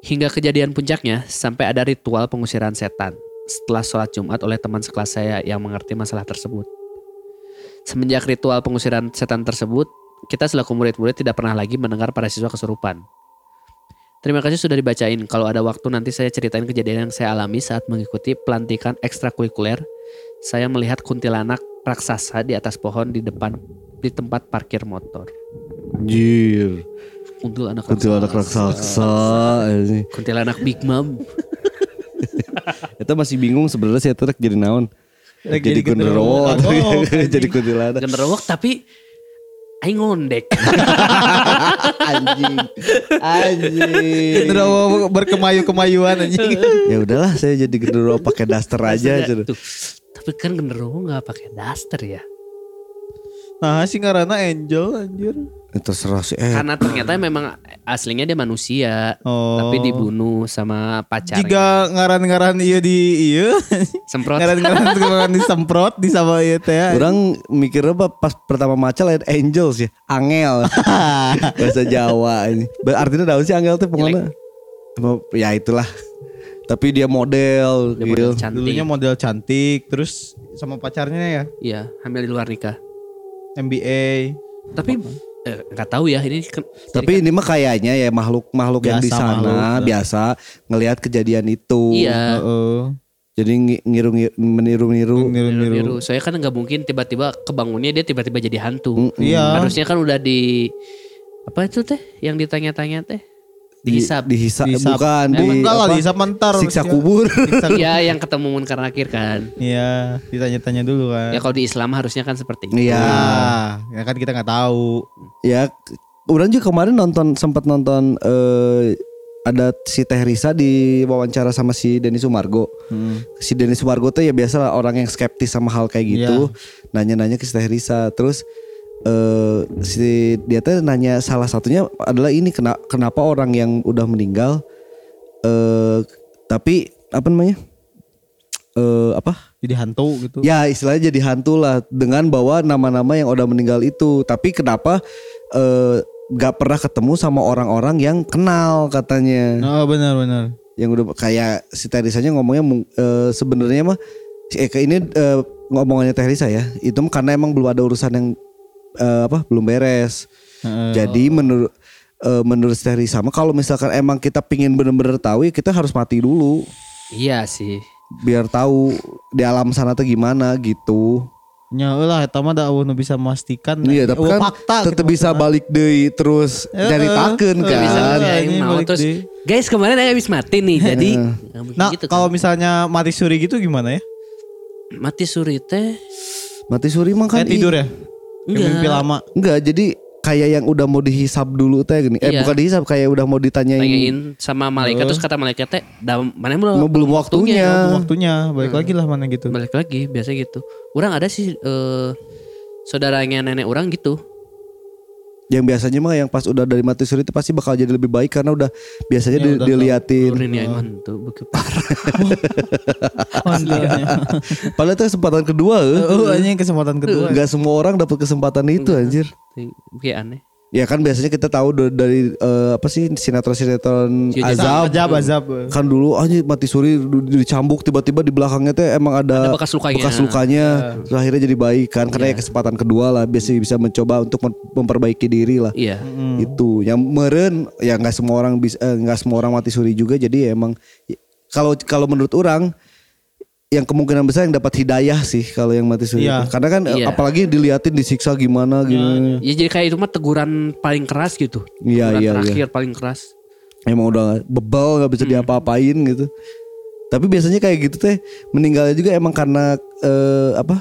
[0.04, 3.16] Hingga kejadian puncaknya sampai ada ritual pengusiran setan
[3.48, 6.68] setelah sholat Jumat oleh teman sekelas saya yang mengerti masalah tersebut.
[7.88, 9.88] Semenjak ritual pengusiran setan tersebut,
[10.28, 13.00] kita selaku murid-murid tidak pernah lagi mendengar para siswa kesurupan.
[14.18, 15.20] Terima kasih sudah dibacain.
[15.30, 19.78] Kalau ada waktu nanti saya ceritain kejadian yang saya alami saat mengikuti pelantikan ekstrakurikuler.
[20.42, 23.54] Saya melihat kuntilanak raksasa di atas pohon di depan
[24.02, 25.30] di tempat parkir motor.
[25.94, 26.82] Anjir.
[27.38, 29.14] Kuntilanak Kuntilanak raksasa.
[29.70, 30.02] ini.
[30.10, 31.22] Kuntilanak Big Mom.
[32.98, 34.90] Kita masih bingung sebenarnya saya tuh jadi naon.
[35.46, 36.50] Jadi jadi genderuwo
[37.38, 38.02] jadi kuntilanak.
[38.02, 38.82] Genderwok tapi
[39.84, 40.46] aing ngondek.
[42.10, 42.56] Anjing.
[43.22, 44.34] Anjing.
[44.42, 46.58] Genderuwo berkemayu-kemayuan anjing.
[46.90, 49.22] ya udahlah saya jadi genderuwo pakai daster aja.
[49.22, 49.46] Cen.
[49.46, 49.58] tuh,
[50.18, 52.22] Tapi kan genderwo nggak pakai daster ya.
[53.62, 55.36] Nah sih karena angel anjir.
[55.68, 56.32] Eh, Terserah sih.
[56.40, 59.20] Eh, Karena ternyata memang aslinya dia manusia.
[59.20, 59.60] Oh.
[59.60, 61.44] Tapi dibunuh sama pacarnya.
[61.44, 62.98] Jika ngaran-ngaran iya di
[63.36, 63.52] iya.
[64.08, 64.40] Semprot.
[64.40, 66.96] ngaran-ngaran ngaran disemprot di sama iya teh.
[66.96, 70.64] Orang mikirnya apa pas pertama maca lain angels ya, angel.
[71.60, 72.64] Bahasa Jawa ini.
[72.88, 74.32] Artinya daun sih angel tuh pengennya.
[75.36, 75.84] Ya itulah.
[76.64, 78.12] Tapi dia model, Dia gitu.
[78.12, 78.56] model cantik.
[78.60, 82.76] Dulunya model cantik terus sama pacarnya ya Iya, hamil di luar nikah.
[83.56, 84.36] MBA.
[84.76, 85.00] Tapi
[85.46, 86.42] nggak tahu ya ini.
[86.44, 89.86] kan- Tapi ini mah kayaknya ya makhluk-makhluk yang di sana makhluk.
[89.86, 90.22] biasa
[90.66, 91.82] ngelihat kejadian itu.
[91.94, 92.38] Iya.
[92.38, 92.78] Heeh.
[93.38, 95.18] Jadi ngi- ngiru ngiru meniru-niru.
[95.30, 95.72] Niru-niru.
[95.72, 95.94] biru.
[95.98, 99.14] Soalnya kan nggak mungkin tiba-tiba kebangunnya dia tiba-tiba jadi hantu.
[99.14, 99.56] Iya.
[99.56, 100.66] Harusnya kan udah di
[101.46, 103.22] apa itu teh yang ditanya-tanya teh
[103.80, 104.22] dihisap.
[104.24, 104.94] Dihisap, Dihisap.
[104.94, 106.54] bukan di Enggak lah apa, dihisap mentar.
[106.58, 106.90] siksa Ya.
[106.90, 107.24] kubur.
[107.78, 109.48] Iya yang ketemu munkar nakir kan.
[109.54, 111.30] Iya, ditanya-tanya dulu kan.
[111.30, 112.90] Ya kalau di Islam harusnya kan seperti itu.
[112.90, 112.98] Iya.
[112.98, 115.06] Ah, ya kan kita nggak tahu.
[115.42, 115.70] Ya,
[116.26, 118.98] orang juga kemarin nonton sempat nonton eh
[119.46, 122.68] ada si Teh Risa di wawancara sama si Denny Sumargo.
[123.38, 126.52] Si Denny Sumargo tuh ya biasa orang yang skeptis sama hal kayak gitu.
[126.92, 128.12] Nanya-nanya ke si Teh Risa.
[128.12, 128.44] Terus
[129.06, 134.62] eh si dia tuh nanya salah satunya adalah ini kena, kenapa orang yang udah meninggal
[135.46, 136.02] eh
[136.48, 137.56] tapi apa namanya?
[138.78, 139.54] eh apa?
[139.58, 140.38] Jadi hantu gitu.
[140.46, 144.22] Ya istilahnya jadi hantu lah dengan bawa nama-nama yang udah meninggal itu.
[144.24, 145.02] Tapi kenapa
[145.54, 149.58] eh gak pernah ketemu sama orang-orang yang kenal katanya.
[149.64, 150.52] Oh benar-benar.
[150.78, 153.98] Yang udah kayak si Terisanya ngomongnya eh, sebenarnya mah
[154.54, 155.38] eh, ini eh,
[155.72, 156.62] ngomongannya Terisa ya.
[156.84, 158.26] Itu karena emang belum ada urusan yang
[158.94, 160.24] eh, apa belum beres.
[160.60, 160.92] Heeh.
[160.94, 161.70] Jadi menurut
[162.18, 166.18] eh, menurut Terisa mah kalau misalkan emang kita pingin bener-bener tahu ya kita harus mati
[166.18, 166.64] dulu
[167.08, 167.78] Iya sih.
[168.18, 168.96] biar tahu
[169.30, 171.28] di alam sana tuh gimana gitu.
[171.68, 173.76] Nya lah eta mah da nu bisa memastikan.
[173.78, 177.78] Iya, tapi Oh, kan fakta tetap gitu bisa balik deui terus Eh, nyaritakeun eh, kan.
[177.78, 179.20] Bisa Iya, ini mau terus deh.
[179.44, 181.10] guys kemarin saya habis mati nih jadi
[181.76, 182.10] Nah, gitu kan.
[182.10, 184.02] kalau misalnya mati suri gitu gimana ya?
[184.94, 186.00] mati suri teh
[186.66, 187.84] Mati suri mah kan Kayak tidur ya?
[188.48, 188.64] Enggak.
[188.66, 189.16] mimpi lama.
[189.32, 189.86] Enggak, jadi
[190.18, 192.18] kayak yang udah mau dihisap dulu teh gini.
[192.18, 192.42] Eh Iya.
[192.42, 193.78] bukan dihisap kayak udah mau ditanyain.
[193.78, 197.92] tanyain sama malaikat terus kata malaikat teh "Da- mana belum Mau belum waktunya.
[197.94, 199.48] Waktunya balik lagi lah mana gitu.
[199.48, 200.60] balik lagi biasa gitu
[200.92, 202.08] orang ada sih eh,
[202.84, 204.16] saudaranya nenek orang gitu
[205.48, 208.28] Yang biasanya mah yang pas udah dari mati suri itu pasti bakal jadi lebih baik
[208.30, 208.68] karena udah
[209.08, 210.32] biasanya Ya, di- udah diliatin.
[211.00, 211.16] Tuh
[211.48, 211.84] parah
[214.76, 216.04] Padahal itu kesempatan kedua eh.
[216.04, 217.32] Oh, anjing kesempatan kedua.
[217.32, 219.26] Gak semua orang dapat kesempatan itu anjir.
[219.98, 224.82] kayak aneh Ya kan biasanya kita tahu dari eh, apa sih sinetron-sinetron Iya, azab.
[224.86, 225.44] Azab, azab.
[225.66, 229.72] Kan dulu anjir mati suri di- dicambuk tiba-tiba di belakangnya teh emang ada, Ada bekas
[229.72, 229.96] lukanya.
[229.96, 230.66] bekas lukanya.
[231.02, 234.60] Terus akhirnya jadi baik kan karena ya kesempatan kedua lah biasanya bisa mencoba untuk mem-
[234.74, 235.72] memperbaiki diri lah.
[235.72, 235.96] iya
[236.36, 240.14] Itu yang meren ya nggak semua orang bisa eh, nggak semua orang mati suri juga
[240.14, 241.16] jadi ya emang ya,
[241.48, 242.76] kalau kalau menurut orang
[243.68, 246.24] yang kemungkinan besar yang dapat hidayah sih kalau yang mati suri.
[246.24, 246.48] Iya.
[246.48, 247.12] Karena kan Iya.
[247.12, 249.44] apalagi diliatin disiksa gimana gimana.
[249.44, 253.36] ya jadi kayak itu mah teguran paling keras gitu Iya, teguran iya, terakhir paling keras
[253.84, 255.32] emang udah bebel nggak bisa Hmm.
[255.36, 256.32] diapa-apain gitu
[257.08, 258.16] tapi biasanya kayak gitu teh
[258.50, 260.80] meninggalnya juga emang karena eh, apa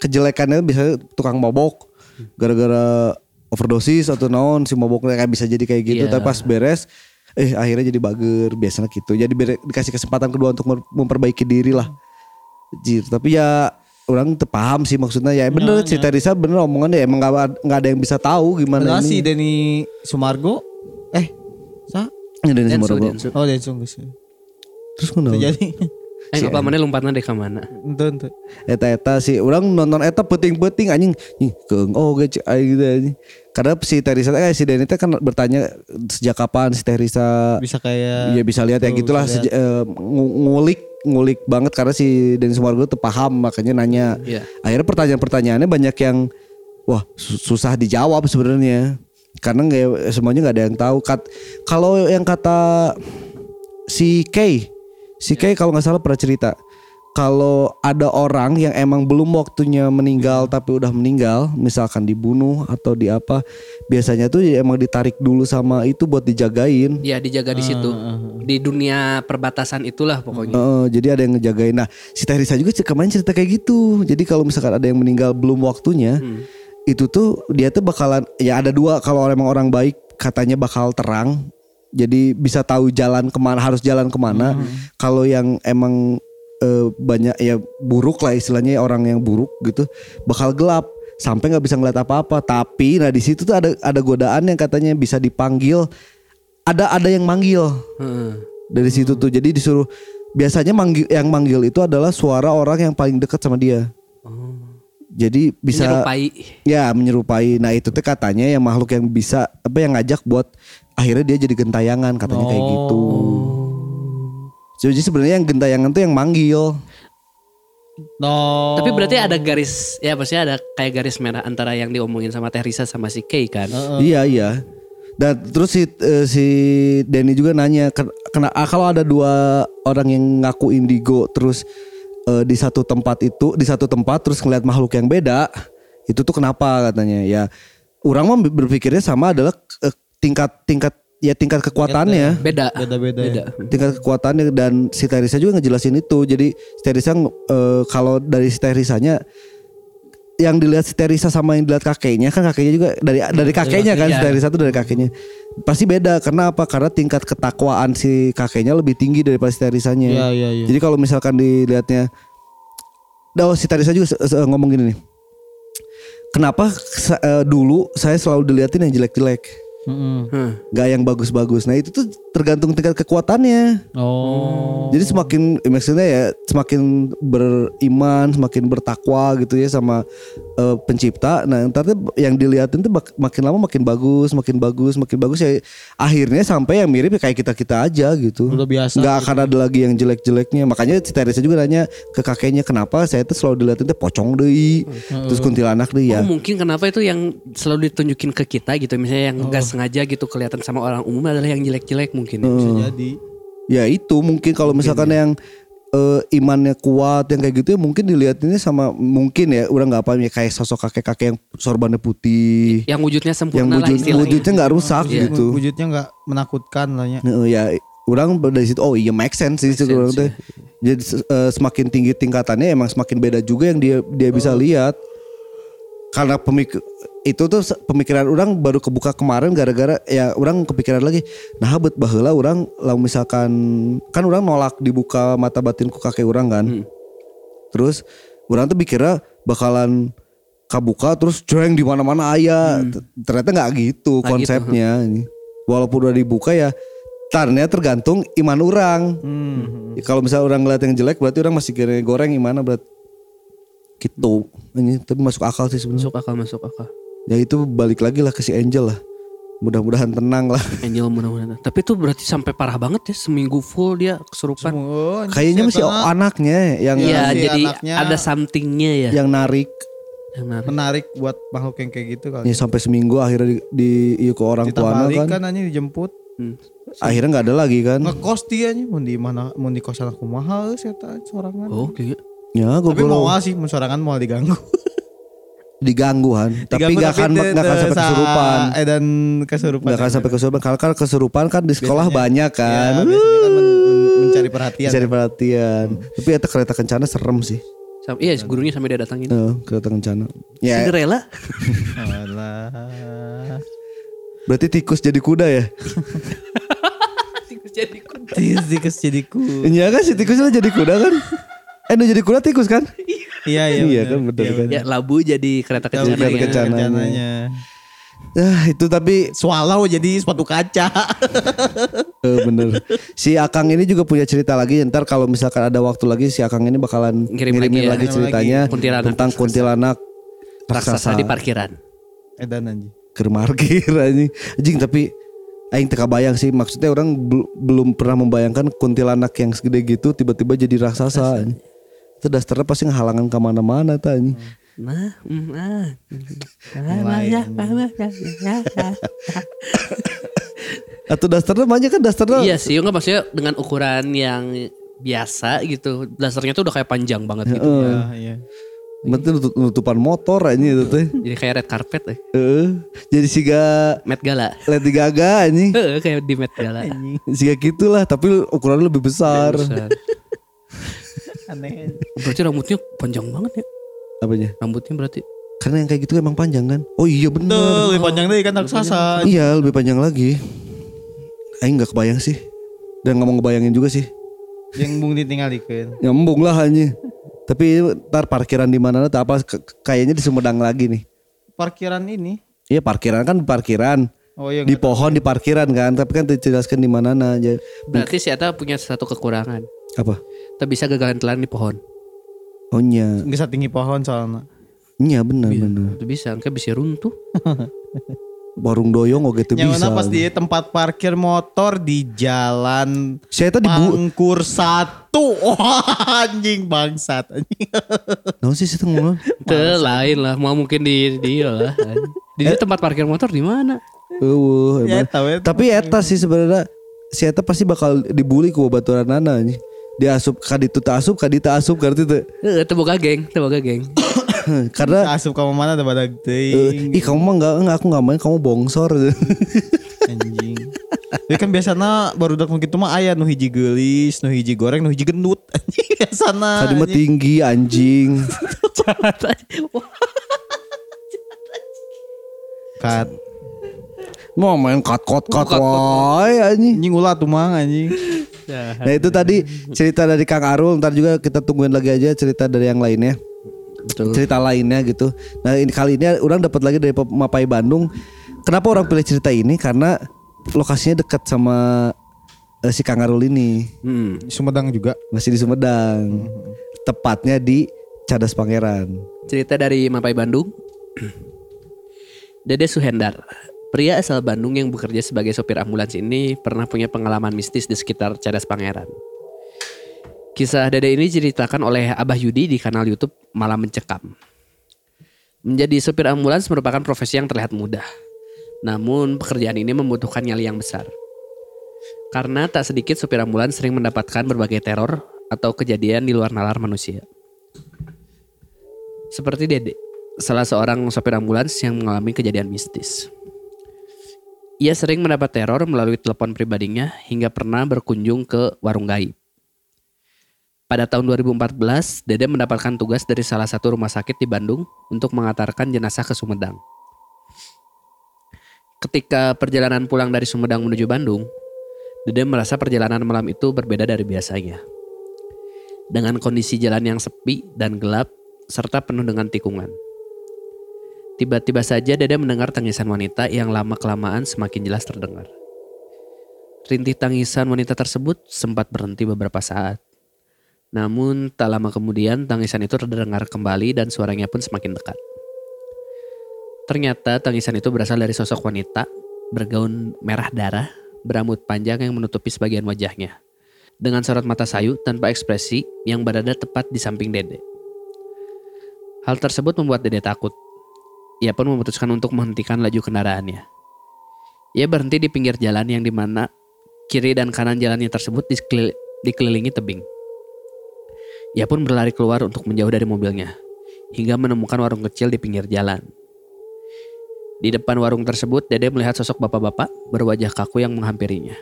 [0.00, 0.82] kejelekannya bisa
[1.12, 1.92] tukang mabok
[2.34, 3.12] gara-gara
[3.48, 6.10] overdosis atau naon si maboknya kayak bisa jadi kayak gitu Iya.
[6.10, 6.88] tapi pas beres
[7.34, 11.92] eh akhirnya jadi bager biasanya gitu jadi dikasih kesempatan kedua untuk memperbaiki diri lah
[12.80, 13.70] Jir, tapi ya
[14.04, 15.30] orang terpaham sih maksudnya.
[15.30, 19.00] Ya bener si Teresa bener omongannya emang nggak nggak ada yang bisa tahu gimana Padahal
[19.00, 19.08] ini.
[19.08, 19.54] si Denny
[20.02, 20.60] Sumargo.
[21.10, 21.30] Eh
[21.86, 22.10] sa?
[22.40, 23.06] Dari Densu, Sumargo.
[23.06, 23.28] Densu.
[23.30, 23.70] oh Densu
[24.94, 25.36] terus kenapa?
[25.36, 25.74] Jadi
[26.32, 27.60] Eh apa mana lompatnya deh ke mana?
[27.84, 28.28] ente ente.
[28.64, 31.12] eta eta sih orang nonton eta peting-peting anjing.
[31.36, 32.40] Ih keung oh ge gitu
[32.80, 33.14] anjing.
[33.52, 35.68] Karena si Teresa eh si Denny teh kan bertanya
[36.08, 40.32] sejak kapan si Teresa Bisa kayak Iya bisa lihat ya Tuh, gitulah seja- eh, ngu-
[40.42, 44.16] ngulik ngulik banget karena si Denny Sumargo tuh paham makanya nanya.
[44.24, 44.42] Iya.
[44.64, 46.32] Akhirnya pertanyaan-pertanyaannya banyak yang
[46.88, 48.96] wah su- susah dijawab sebenarnya
[49.44, 50.96] karena nggak semuanya nggak ada yang tahu.
[51.04, 51.20] Kat,
[51.68, 52.92] kalau yang kata
[53.84, 54.72] si Kay,
[55.20, 56.56] si Kay kalau nggak salah pernah cerita
[57.14, 63.06] kalau ada orang yang emang belum waktunya meninggal tapi udah meninggal, misalkan dibunuh atau di
[63.06, 63.38] apa,
[63.86, 66.98] biasanya tuh ya emang ditarik dulu sama itu buat dijagain.
[67.06, 67.94] Ya dijaga di situ.
[68.42, 70.58] Di dunia perbatasan itulah pokoknya.
[70.58, 71.74] Heeh, jadi ada yang ngejagain.
[71.78, 71.86] Nah,
[72.18, 74.02] si Teresa juga kemarin cerita kayak gitu.
[74.02, 76.18] Jadi kalau misalkan ada yang meninggal belum waktunya,
[76.82, 81.46] itu tuh dia tuh bakalan ya ada dua kalau emang orang baik katanya bakal terang.
[81.94, 84.58] Jadi bisa tahu jalan ke mana harus jalan ke mana.
[84.98, 86.18] Kalau yang emang
[86.64, 89.84] eh, banyak ya buruk lah istilahnya orang yang buruk gitu
[90.24, 90.88] bakal gelap
[91.20, 92.40] sampai nggak bisa ngeliat apa-apa.
[92.40, 95.84] Tapi nah di situ tuh ada ada godaan yang katanya bisa dipanggil.
[96.64, 97.60] Ada ada yang manggil
[98.00, 98.40] Heeh.
[98.72, 99.84] dari situ tuh jadi disuruh
[100.32, 103.92] biasanya manggil yang manggil itu adalah suara orang yang paling dekat sama dia
[105.14, 106.22] jadi bisa Menyerupai.
[106.66, 110.50] ya menyerupai nah itu tuh katanya yang makhluk yang bisa apa yang ngajak buat
[110.98, 112.98] akhirnya dia jadi gentayangan katanya kayak gitu
[114.84, 116.76] jadi sebenarnya yang gentayangan tuh yang manggil.
[118.18, 118.74] No.
[118.76, 122.84] Tapi berarti ada garis ya maksudnya ada kayak garis merah antara yang diomongin sama Teresa
[122.84, 123.70] sama si Kay kan.
[124.02, 124.60] iya iya.
[125.14, 126.46] Dan terus si eh, si
[127.06, 131.62] Denny juga nanya "Ken- kena ah, kalau ada dua orang yang ngaku indigo terus
[132.26, 135.46] eh, di satu tempat itu di satu tempat terus ngeliat makhluk yang beda
[136.10, 136.90] itu tuh kenapa?
[136.90, 137.22] katanya.
[137.22, 137.42] Ya
[138.02, 139.54] orang mah berpikirnya sama adalah
[139.86, 142.68] eh, tingkat tingkat ya tingkat kekuatannya Beda.
[142.76, 143.32] Beda-beda ya.
[143.32, 143.44] Beda.
[143.72, 148.60] tingkat kekuatannya dan si Teresa juga ngejelasin itu jadi si Teresa eh, kalau dari si
[148.60, 149.24] Teresanya
[150.34, 154.10] yang dilihat si Teresa sama yang dilihat kakeknya kan kakeknya juga dari dari kakeknya kan
[154.10, 154.18] si.
[154.20, 155.08] Teresa tuh dari kakeknya
[155.62, 160.26] pasti beda karena apa karena tingkat ketakwaan si kakeknya lebih tinggi daripada si Teresanya Iya,
[160.34, 160.66] iya, iya.
[160.66, 162.10] jadi kalau misalkan dilihatnya
[163.40, 164.10] oh si Teresa juga
[164.44, 164.98] ngomong gini nih
[166.34, 166.66] kenapa
[167.22, 170.50] eh, dulu saya selalu dilihatin yang jelek-jelek Hah.
[170.72, 174.90] nggak yang bagus-bagus nah itu tuh tergantung tingkat kekuatannya Oh.
[174.90, 180.02] jadi semakin eh, maksudnya ya semakin beriman, semakin bertakwa gitu ya sama
[180.58, 181.46] eh, pencipta.
[181.46, 185.58] Nah, tuh yang dilihatin tuh makin lama makin bagus, makin bagus, makin bagus ya
[185.94, 188.50] akhirnya sampai yang mirip ya kayak kita-kita aja gitu.
[188.50, 190.66] Udah biasa Nggak akan ada lagi yang jelek-jeleknya.
[190.66, 194.82] Makanya si Teresa juga nanya ke kakeknya kenapa saya tuh selalu dilihatin tuh pocong deh.
[195.10, 196.22] Terus kuntilanak deh ya.
[196.22, 200.24] Oh mungkin kenapa itu yang selalu ditunjukin ke kita gitu misalnya yang nggak sengaja gitu
[200.26, 202.23] kelihatan sama orang umum adalah yang jelek-jelek mungkin.
[202.26, 202.50] Ya.
[202.50, 203.10] bisa jadi.
[203.64, 205.30] Ya itu mungkin kalau misalkan yang
[205.90, 210.12] eh, imannya kuat yang kayak gitu ya mungkin dilihatinnya sama mungkin ya udah nggak apa
[210.18, 214.20] ya kayak sosok kakek-kakek yang sorbannya putih Yang wujudnya yang sempurna lah wujud, istilahnya.
[214.20, 215.22] wujudnya nggak rusak Iya.
[215.30, 215.44] gitu.
[215.54, 217.20] Wujudnya nggak menakutkan lah ya.
[217.22, 217.62] Nah, ya
[218.04, 220.30] orang dari situ oh iya make sense sih Make situ orang sense, teh.
[220.84, 224.92] Jadi eh, semakin tinggi tingkatannya emang semakin beda juga yang dia dia bisa lihat.
[226.10, 226.78] Karena pemik
[227.24, 231.24] itu tuh pemikiran orang baru kebuka kemarin gara-gara ya orang kepikiran lagi.
[231.56, 233.50] Nah, bet baheula orang lalu misalkan
[234.12, 236.64] kan orang nolak dibuka mata batinku kakek orang kan.
[237.72, 238.04] Terus
[238.46, 240.12] orang tuh pikirnya bakalan
[240.68, 242.84] kabuka terus jreng di mana-mana ayah.
[242.84, 244.90] T- Ternyata nggak gitu Nggak konsepnya.
[245.64, 246.76] Walaupun udah dibuka ya
[247.32, 249.00] ternyata tergantung iman orang.
[249.96, 251.72] Ya, kalau misalnya orang ngeliat yang jelek berarti orang masih
[252.04, 252.84] goreng gimana berarti
[253.96, 254.52] gitu.
[254.76, 256.04] Ini tapi masuk akal sih sebenarnya.
[256.04, 256.84] Masuk akal masuk akal.
[257.24, 258.98] Ya itu balik lagi lah ke si Angel lah.
[259.64, 260.60] Mudah-mudahan tenang lah.
[260.86, 261.56] Angel mudah-mudahan.
[261.64, 264.72] Tapi itu berarti sampai parah banget ya seminggu full dia kesurupan.
[264.76, 269.10] Oh, Kayaknya masih setan anaknya yang Iya si jadi anaknya- ada somethingnya ya.
[269.16, 269.70] yang narik.
[270.34, 270.66] Yang menarik.
[270.66, 272.44] menarik buat makhluk yang kayak gitu kali.
[272.44, 275.26] Ya sampai seminggu akhirnya di, di iya ke orang balik kan.
[275.30, 276.10] kan hanya dijemput.
[276.34, 276.58] Hmm.
[276.98, 278.02] Akhirnya nggak ada lagi kan.
[278.02, 281.70] Ngekos dia nya mau di mana mau di kosan aku mahal setan sorangan.
[281.70, 282.18] Oh kayaknya.
[282.52, 284.52] Ya gue Tapi mau sih mau sorangan mau diganggu.
[285.84, 286.50] diganggu Han.
[286.64, 288.58] Tapi nggak akan nggak akan sampai sa- kesurupan.
[288.72, 289.02] Eh dan
[289.44, 289.84] kesurupan.
[289.84, 290.60] Nggak akan sampai kesurupan.
[290.60, 292.92] Karena kan kesurupan kan di sekolah Biasanya- banyak kan.
[292.94, 294.88] Ya, biasanya kan men- men- mencari perhatian.
[294.88, 295.86] Bisa perhatian.
[296.00, 297.60] Tapi eta kereta kencana serem sih.
[298.02, 299.28] Sam- iya gurunya sampai dia datangin.
[299.28, 300.24] Eh, kereta kencana.
[300.58, 301.24] Ya, Cinderella.
[304.44, 305.64] Berarti tikus jadi kuda ya?
[307.48, 308.32] Tikus jadi kuda.
[308.34, 309.40] Tikus tikus jadi ku.
[309.64, 311.14] Iya kan si tikusnya jadi kuda kan?
[311.84, 312.84] Eh nu jadi kuda tikus kan?
[313.44, 313.82] Iya iya.
[313.84, 314.08] Iya bener.
[314.08, 314.68] kan, bener kan.
[314.72, 316.16] Ya labu jadi kereta kencananya.
[316.16, 317.72] Kereta.
[318.34, 320.88] Ah, itu tapi Swallow jadi sepatu kaca.
[322.26, 322.80] eh, bener.
[323.12, 324.80] Si Akang ini juga punya cerita lagi.
[324.80, 327.90] Ntar kalau misalkan ada waktu lagi si Akang ini bakalan Ngirim ngirimin lagi ya.
[327.92, 328.72] lagi, Ngirim ceritanya lagi.
[328.72, 329.38] Kuntilanak tentang raksasa.
[329.38, 329.96] kuntilanak
[330.64, 331.70] Raksasa di parkiran.
[332.34, 332.90] Edan anjing.
[333.14, 334.30] ke markir anjing.
[334.58, 335.02] Anjing tapi
[335.70, 340.56] aing teka bayang sih maksudnya orang bel- belum pernah membayangkan kuntilanak yang segede gitu tiba-tiba
[340.56, 341.44] jadi raksasa.
[341.44, 341.60] anjing.
[342.20, 344.36] Itu dasarnya pasti ngehalangan ke mana-mana tuh anjing.
[344.74, 345.86] Nah, mm, ah.
[346.82, 347.30] Mulai,
[351.04, 354.50] Atau dasarnya banyak kan dasarnya Iya sih, enggak maksudnya dengan ukuran yang
[354.98, 356.10] biasa gitu.
[356.18, 357.62] Dasarnya tuh udah kayak panjang banget gitu.
[357.62, 358.34] Iya, iya.
[359.04, 361.06] Berarti nutup- nutupan motor anjing itu teh.
[361.12, 362.18] Jadi kayak red carpet eh.
[362.32, 362.66] Heeh.
[363.12, 363.62] Jadi siga
[364.08, 364.56] Met Gala.
[364.64, 365.76] Lady Gaga anjing.
[365.76, 366.88] Heeh, kayak di Met Gala.
[367.28, 369.52] Siga gitulah tapi ukurannya lebih besar.
[369.54, 369.92] Besar.
[371.50, 371.92] Aneh.
[372.20, 373.64] Berarti rambutnya panjang banget ya.
[374.24, 374.48] Apanya?
[374.60, 375.20] Rambutnya berarti.
[375.60, 376.80] Karena yang kayak gitu emang panjang kan?
[377.00, 377.88] Oh iya Tuh, bener.
[377.92, 379.24] lebih panjang deh kan raksasa.
[379.24, 380.36] Iya lebih panjang lagi.
[381.62, 382.36] Aing nggak kebayang sih.
[383.04, 384.04] Dan nggak mau ngebayangin juga sih.
[384.76, 386.00] Yang bung ditinggalikeun.
[386.02, 386.92] Nyambung lah hanya.
[387.44, 389.44] Tapi ntar parkiran di mana tuh apa
[389.84, 391.02] kayaknya di Sumedang lagi nih.
[391.54, 392.40] Parkiran ini.
[392.66, 394.08] Iya parkiran kan parkiran.
[394.34, 394.66] Oh iya.
[394.66, 395.94] Di pohon di parkiran kan.
[395.94, 397.60] Tapi kan dijelaskan di mana aja.
[397.86, 399.62] Berarti si Ata punya satu kekurangan.
[399.94, 400.18] Apa?
[400.64, 401.76] Tak bisa gagalan telan di pohon.
[402.72, 403.20] Oh nya.
[403.20, 404.48] Bisa tinggi pohon soalnya.
[404.96, 405.92] Nya benar benar.
[405.92, 407.12] Itu bisa, kayak bisa runtuh.
[408.54, 409.82] Warung doyong oke tuh Yang bisa.
[409.82, 413.92] mana pas di tempat parkir motor di jalan Saya tadi bu.
[413.92, 415.34] Pangkur satu.
[415.36, 415.82] Wah,
[416.24, 417.28] anjing bangsat.
[417.28, 417.66] Anjing.
[418.40, 419.18] Nah sih saya ngomong.
[419.18, 421.74] Itu lain lah, mau mungkin di dia lah.
[422.34, 423.82] Di dia tempat parkir motor di mana?
[424.16, 425.10] Eueuh, Ya, emang.
[425.10, 425.36] tahu ya.
[425.42, 426.70] Tapi eta sih sebenarnya
[427.10, 429.58] si eta pasti bakal dibully ku baturan nana nih.
[429.94, 432.26] Dia asup kaditu tak asup kadita asup kartu itu.
[432.42, 433.86] Eh, itu boga geng, itu boga geng.
[434.76, 438.36] Karena Asup kamu mana ada badak ih kamu mah enggak enggak aku enggak main kamu
[438.40, 438.90] bongsor.
[440.10, 440.58] Anjing.
[441.14, 444.92] Tapi kan biasanya baru dak gitu mah aya nu hiji geulis, nu hiji goreng, nu
[444.92, 445.40] hiji gendut.
[445.56, 446.68] Anjing biasana.
[446.68, 448.20] Tadi mah tinggi anjing.
[452.84, 453.08] Kat.
[454.34, 455.62] Mau main kat kot kat Kat-kot.
[455.62, 456.74] wae anjing.
[456.78, 457.88] Anjing ulah tuh mang anjing.
[458.76, 459.40] Nah itu tadi
[459.72, 463.16] cerita dari Kang Arul Ntar juga kita tungguin lagi aja cerita dari yang lainnya
[463.88, 464.12] Betul.
[464.12, 467.88] Cerita lainnya gitu Nah ini kali ini orang dapat lagi dari Mapai Bandung
[468.44, 469.96] Kenapa orang pilih cerita ini Karena
[470.52, 471.88] lokasinya dekat sama
[472.60, 474.20] eh, si Kang Arul ini Hmm.
[474.28, 474.92] Sumedang juga.
[475.08, 476.28] Masih di Sumedang
[476.84, 477.64] Tepatnya di
[478.04, 478.92] Cadas Pangeran
[479.24, 480.52] Cerita dari Mapai Bandung.
[482.44, 483.24] Dede Suhendar,
[483.74, 488.14] pria asal Bandung yang bekerja sebagai sopir ambulans ini pernah punya pengalaman mistis di sekitar
[488.22, 488.86] Cadas Pangeran.
[490.38, 494.14] Kisah Dede ini diceritakan oleh Abah Yudi di kanal YouTube Malam Mencekam.
[495.42, 497.82] Menjadi sopir ambulans merupakan profesi yang terlihat mudah.
[498.62, 500.86] Namun pekerjaan ini membutuhkan nyali yang besar.
[502.14, 505.02] Karena tak sedikit sopir ambulans sering mendapatkan berbagai teror
[505.34, 507.02] atau kejadian di luar nalar manusia.
[509.10, 509.74] Seperti Dede,
[510.22, 513.10] salah seorang sopir ambulans yang mengalami kejadian mistis.
[514.62, 519.10] Ia sering mendapat teror melalui telepon pribadinya hingga pernah berkunjung ke warung gaib.
[520.70, 524.62] Pada tahun 2014, Dede mendapatkan tugas dari salah satu rumah sakit di Bandung
[524.94, 526.54] untuk mengantarkan jenazah ke Sumedang.
[528.78, 531.26] Ketika perjalanan pulang dari Sumedang menuju Bandung,
[532.06, 534.62] Dede merasa perjalanan malam itu berbeda dari biasanya.
[535.90, 538.06] Dengan kondisi jalan yang sepi dan gelap,
[538.46, 539.68] serta penuh dengan tikungan.
[541.14, 545.30] Tiba-tiba saja Dede mendengar tangisan wanita yang lama-kelamaan semakin jelas terdengar.
[546.66, 549.78] Rintih tangisan wanita tersebut sempat berhenti beberapa saat.
[550.74, 554.98] Namun tak lama kemudian tangisan itu terdengar kembali dan suaranya pun semakin dekat.
[556.66, 558.88] Ternyata tangisan itu berasal dari sosok wanita
[559.30, 560.68] bergaun merah darah,
[561.06, 563.22] berambut panjang yang menutupi sebagian wajahnya.
[563.78, 567.38] Dengan sorot mata sayu tanpa ekspresi yang berada tepat di samping Dede.
[569.06, 570.32] Hal tersebut membuat Dede takut.
[571.22, 573.46] Ia pun memutuskan untuk menghentikan laju kendaraannya.
[574.54, 576.30] Ia berhenti di pinggir jalan yang di mana
[576.90, 578.26] kiri dan kanan jalannya tersebut
[579.02, 579.82] dikelilingi tebing.
[581.34, 583.34] Ia pun berlari keluar untuk menjauh dari mobilnya,
[583.90, 585.82] hingga menemukan warung kecil di pinggir jalan.
[587.42, 591.34] Di depan warung tersebut, Dede melihat sosok bapak-bapak berwajah kaku yang menghampirinya.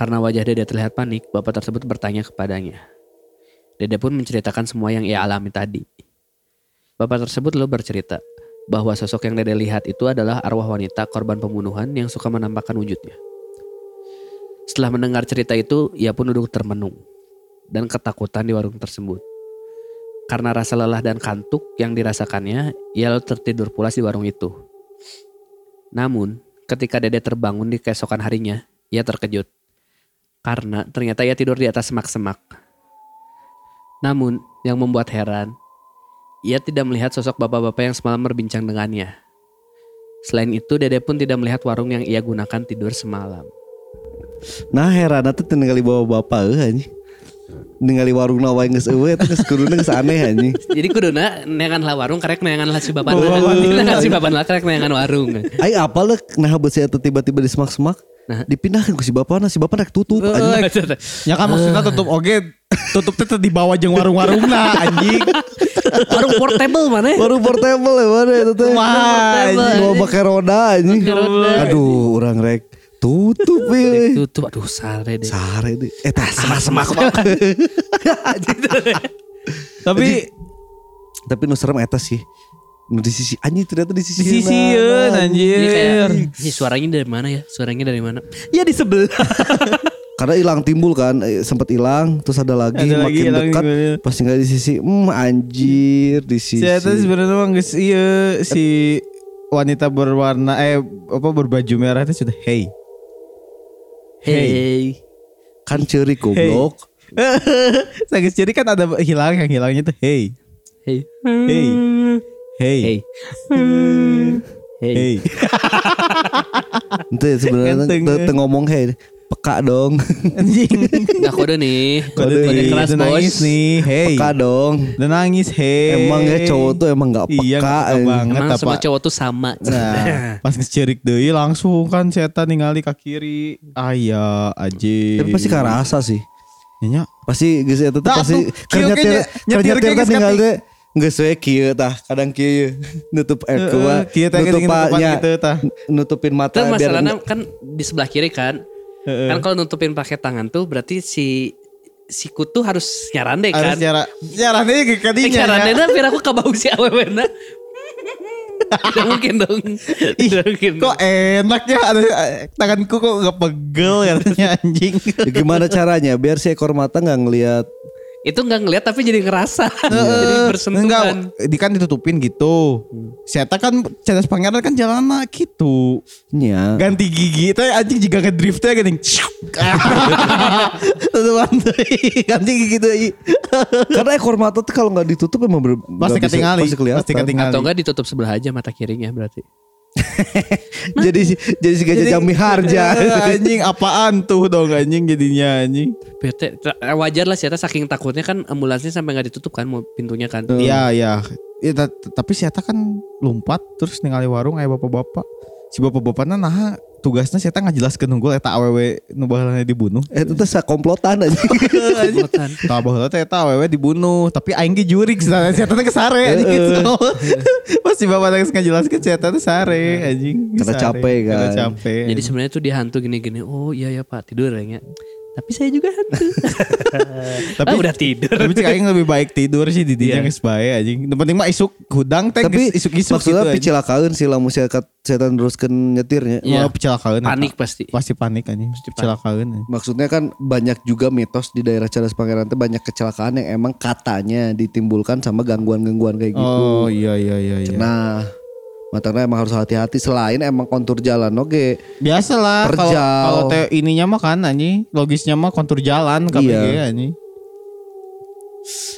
[0.00, 2.80] Karena wajah Dede terlihat panik, bapak tersebut bertanya kepadanya.
[3.76, 5.84] Dede pun menceritakan semua yang ia alami tadi.
[6.96, 8.24] Bapak tersebut lalu bercerita
[8.66, 13.14] bahwa sosok yang Dede lihat itu adalah arwah wanita korban pembunuhan yang suka menampakkan wujudnya.
[14.66, 16.98] Setelah mendengar cerita itu, ia pun duduk termenung
[17.70, 19.22] dan ketakutan di warung tersebut.
[20.26, 24.50] karena rasa lelah dan kantuk yang dirasakannya, ia lalu tertidur pulas di warung itu.
[25.94, 29.46] Namun, ketika Dede terbangun di keesokan harinya, ia terkejut.
[30.42, 32.42] Karena ternyata ia tidur di atas semak-semak.
[34.02, 35.54] Namun, yang membuat heran,
[36.44, 39.16] ia tidak melihat sosok bapak-bapak yang semalam berbincang dengannya.
[40.26, 43.46] Selain itu, Dede pun tidak melihat warung yang ia gunakan tidur semalam.
[44.74, 46.92] Nah heran tuh tinggal bawa bapak eueuh anjing.
[47.76, 50.52] Ningali warung nawa geus eueuh eta geus kuduna geus aneh anjing.
[50.76, 53.54] Jadi kuduna neangan lah warung karek neangan lah si bapak Bapak.
[53.76, 55.46] Neangan si bapak lah karek neangan warung.
[55.60, 57.96] Ai apa lah nah beusi eta tiba-tiba di semak-semak.
[58.26, 58.42] Nah.
[58.42, 60.66] Dipindahkan ku si bapana, si bapak rek tutup anjing.
[61.24, 62.42] Ya kan maksudnya tutup oge
[62.90, 65.22] tutup teh di bawah jeung warung-warungna anjing.
[66.10, 67.06] warung portable mana?
[67.12, 67.16] ya?
[67.20, 68.68] Warung portable ya mana itu teh.
[68.74, 71.00] Wah, Anjing bawa pakai roda anjing.
[71.04, 71.50] Roda.
[71.66, 72.62] Aduh, orang rek
[72.98, 74.16] tutup ya.
[74.24, 75.28] Tutup aduh sare deh.
[75.28, 75.90] Sare deh.
[76.02, 76.88] Eh tah semak-semak.
[79.86, 80.08] Tapi
[81.26, 82.22] Tapi nu serem eta sih.
[82.86, 84.22] Nu di sisi anjing ternyata di sisi.
[84.22, 86.10] Ini kayak anjir.
[86.38, 87.42] ini suaranya dari mana ya?
[87.50, 88.22] Suaranya dari mana?
[88.54, 89.10] Ya di sebelah.
[90.16, 93.62] Karena hilang timbul kan, eh, sempat hilang, terus ada lagi Ada lagi, makin hilang dekat,
[93.62, 93.92] timbulnya.
[94.00, 96.64] pas tinggal di sisi, hmm anjir di sisi.
[96.64, 98.64] Si Eta sebenarnya geus iya si
[99.52, 100.80] wanita berwarna eh
[101.12, 102.64] apa berbaju merah itu sudah hey.
[104.24, 105.04] Hey.
[105.62, 106.88] kan ceri goblok.
[108.10, 110.32] Sakit jadi kan ada hilang yang hilangnya tuh hey.
[110.82, 111.04] Hey.
[111.22, 111.66] Hey.
[112.56, 112.78] Hey.
[112.80, 112.98] Hey.
[113.52, 114.96] Hey.
[114.96, 115.14] Hey.
[117.14, 118.26] Itu sebenarnya Ganteng, te- ya.
[118.26, 118.84] te ngomong hey,
[119.46, 119.94] peka dong,
[120.34, 120.90] Anjing.
[121.22, 122.02] Nggak kode nih.
[122.18, 123.70] Kode, Kode nih, keras nangis nih.
[123.86, 124.06] Hey.
[124.18, 124.74] peka dong.
[124.98, 126.10] Udah nangis hey.
[126.10, 127.42] Emang ya cowok tuh emang nggak peka.
[127.46, 128.58] Iya nggak peka banget Emang apa.
[128.58, 129.50] semua cowok tuh sama.
[129.62, 129.94] Nah,
[130.44, 133.62] pas ngecerik deui langsung kan setan ningali ke kiri.
[133.78, 134.98] Aya aja.
[135.22, 136.18] Tapi pasti karasa sih.
[136.82, 137.06] Nya.
[137.22, 138.94] Pasti geus eta tuh Dah, pasti tuh, kerja
[139.46, 140.54] kerja kan geus tinggal teh
[140.96, 142.72] geus we kieu tah, kadang kieu
[143.14, 144.10] nutup Heeh, kuat.
[144.10, 145.30] teh nutupan gitu,
[145.92, 148.66] nutupin mata biar masalahnya kan di sebelah kiri kan.
[149.06, 151.54] Kan kalau nutupin pakai tangan tuh berarti si
[152.04, 153.72] si kutu harus nyarande kan.
[153.72, 154.02] Harus cara
[154.32, 155.36] caranya ge Eh, kadinya.
[155.40, 155.86] nyarande ya.
[155.88, 157.26] biar aku kabau si awewena.
[158.66, 159.62] Tidak mungkin dong.
[160.18, 160.72] Ih, Tidak mungkin.
[160.80, 162.00] kok enak ya ada
[162.52, 164.94] tanganku kok gak pegel katanya anjing.
[164.98, 167.66] Ya, gimana caranya biar si ekor mata nggak ngelihat
[168.26, 169.70] Itu nggak ngeliat tapi jadi ngerasa.
[170.26, 170.82] jadi bersentuhan.
[170.82, 171.06] Enggak,
[171.46, 172.82] di kan ditutupin gitu.
[173.22, 176.02] Sieta kan Cadas Pangeran kan jalan gitu.
[176.34, 176.74] nya.
[176.74, 178.98] Ganti gigi teh anjing jika ngedrift teh gini.
[181.14, 181.50] Tutupan.
[182.26, 183.08] Ganti gigi deui.
[183.94, 186.62] Karena ekor mata tuh kalau nggak ditutup emang ber, Pasti nggak ketingali.
[186.66, 187.00] Pasti kelihatan.
[187.06, 187.50] Pasti ketingali.
[187.54, 189.46] Atau enggak ditutup sebelah aja mata kirinya berarti.
[190.96, 191.20] Jadi
[191.62, 192.94] jadi si gajah jambi harja.
[192.96, 195.92] Eh, anjing apaan tuh dong anjing jadinya anjing.
[196.22, 200.30] Bete, tra- wajar lah sih saking takutnya kan ambulansnya sampai nggak ditutup kan mau pintunya
[200.30, 200.46] kan.
[200.48, 201.12] Iya iya.
[201.64, 202.76] Ya, ta- tapi Sieta kan
[203.24, 205.24] lompat terus ningali warung aya bapak-bapak.
[205.72, 206.76] Si bapak-bapaknya nah
[207.06, 210.02] tugasnya Sieta ngajelaskeun unggul eta awewe nu baheula dibunuh.
[210.10, 211.38] Eh, itu tuh komplotan aja.
[211.38, 212.50] Komplotan.
[212.66, 216.50] Tah baheula teh eta awewe dibunuh, tapi aing ge jurig sana Sieta teh kesare anjing
[216.50, 216.82] gitu.
[217.86, 220.58] Pas si bapak geus ngajelaskeun Sieta teh sare anjing.
[220.58, 221.36] Karena capek, kan.
[221.38, 222.04] Karena capek.
[222.10, 223.38] Jadi sebenarnya tuh dia hantu gini-gini.
[223.46, 224.82] Oh iya ya Pak tidur ya.
[225.36, 226.24] Tapi saya juga hantu.
[227.60, 228.32] Tapi- ah, udah tidur.
[228.32, 231.04] tapi cek aing lebih baik tidur sih di dinya geus bae anjing.
[231.04, 233.36] Nu penting mah isuk hudang teh Tapi isuk-isuk gitu.
[233.36, 233.56] maksudnya anjing.
[233.60, 236.40] picilakaun sih lamun setan setan teruskan nyetirnya.
[236.40, 236.64] Iya.
[237.22, 237.84] Panik pasti.
[237.86, 238.72] Pasti panik anjing.
[238.72, 239.64] Pasti anjing.
[239.68, 244.56] Maksudnya kan banyak juga mitos di daerah Cadas Pangeran itu banyak kecelakaan yang emang katanya
[244.56, 246.40] ditimbulkan sama gangguan-gangguan kayak gitu.
[246.42, 247.76] Oh iya iya iya iya.
[247.76, 248.24] Nah,
[248.96, 251.76] makanya emang harus hati-hati selain emang kontur jalan oke.
[251.98, 253.22] Biasalah kalau Terjal.
[253.22, 256.82] kalau ininya mah kan anjing, logisnya mah kontur jalan KBG Iya.
[256.88, 257.12] anjing.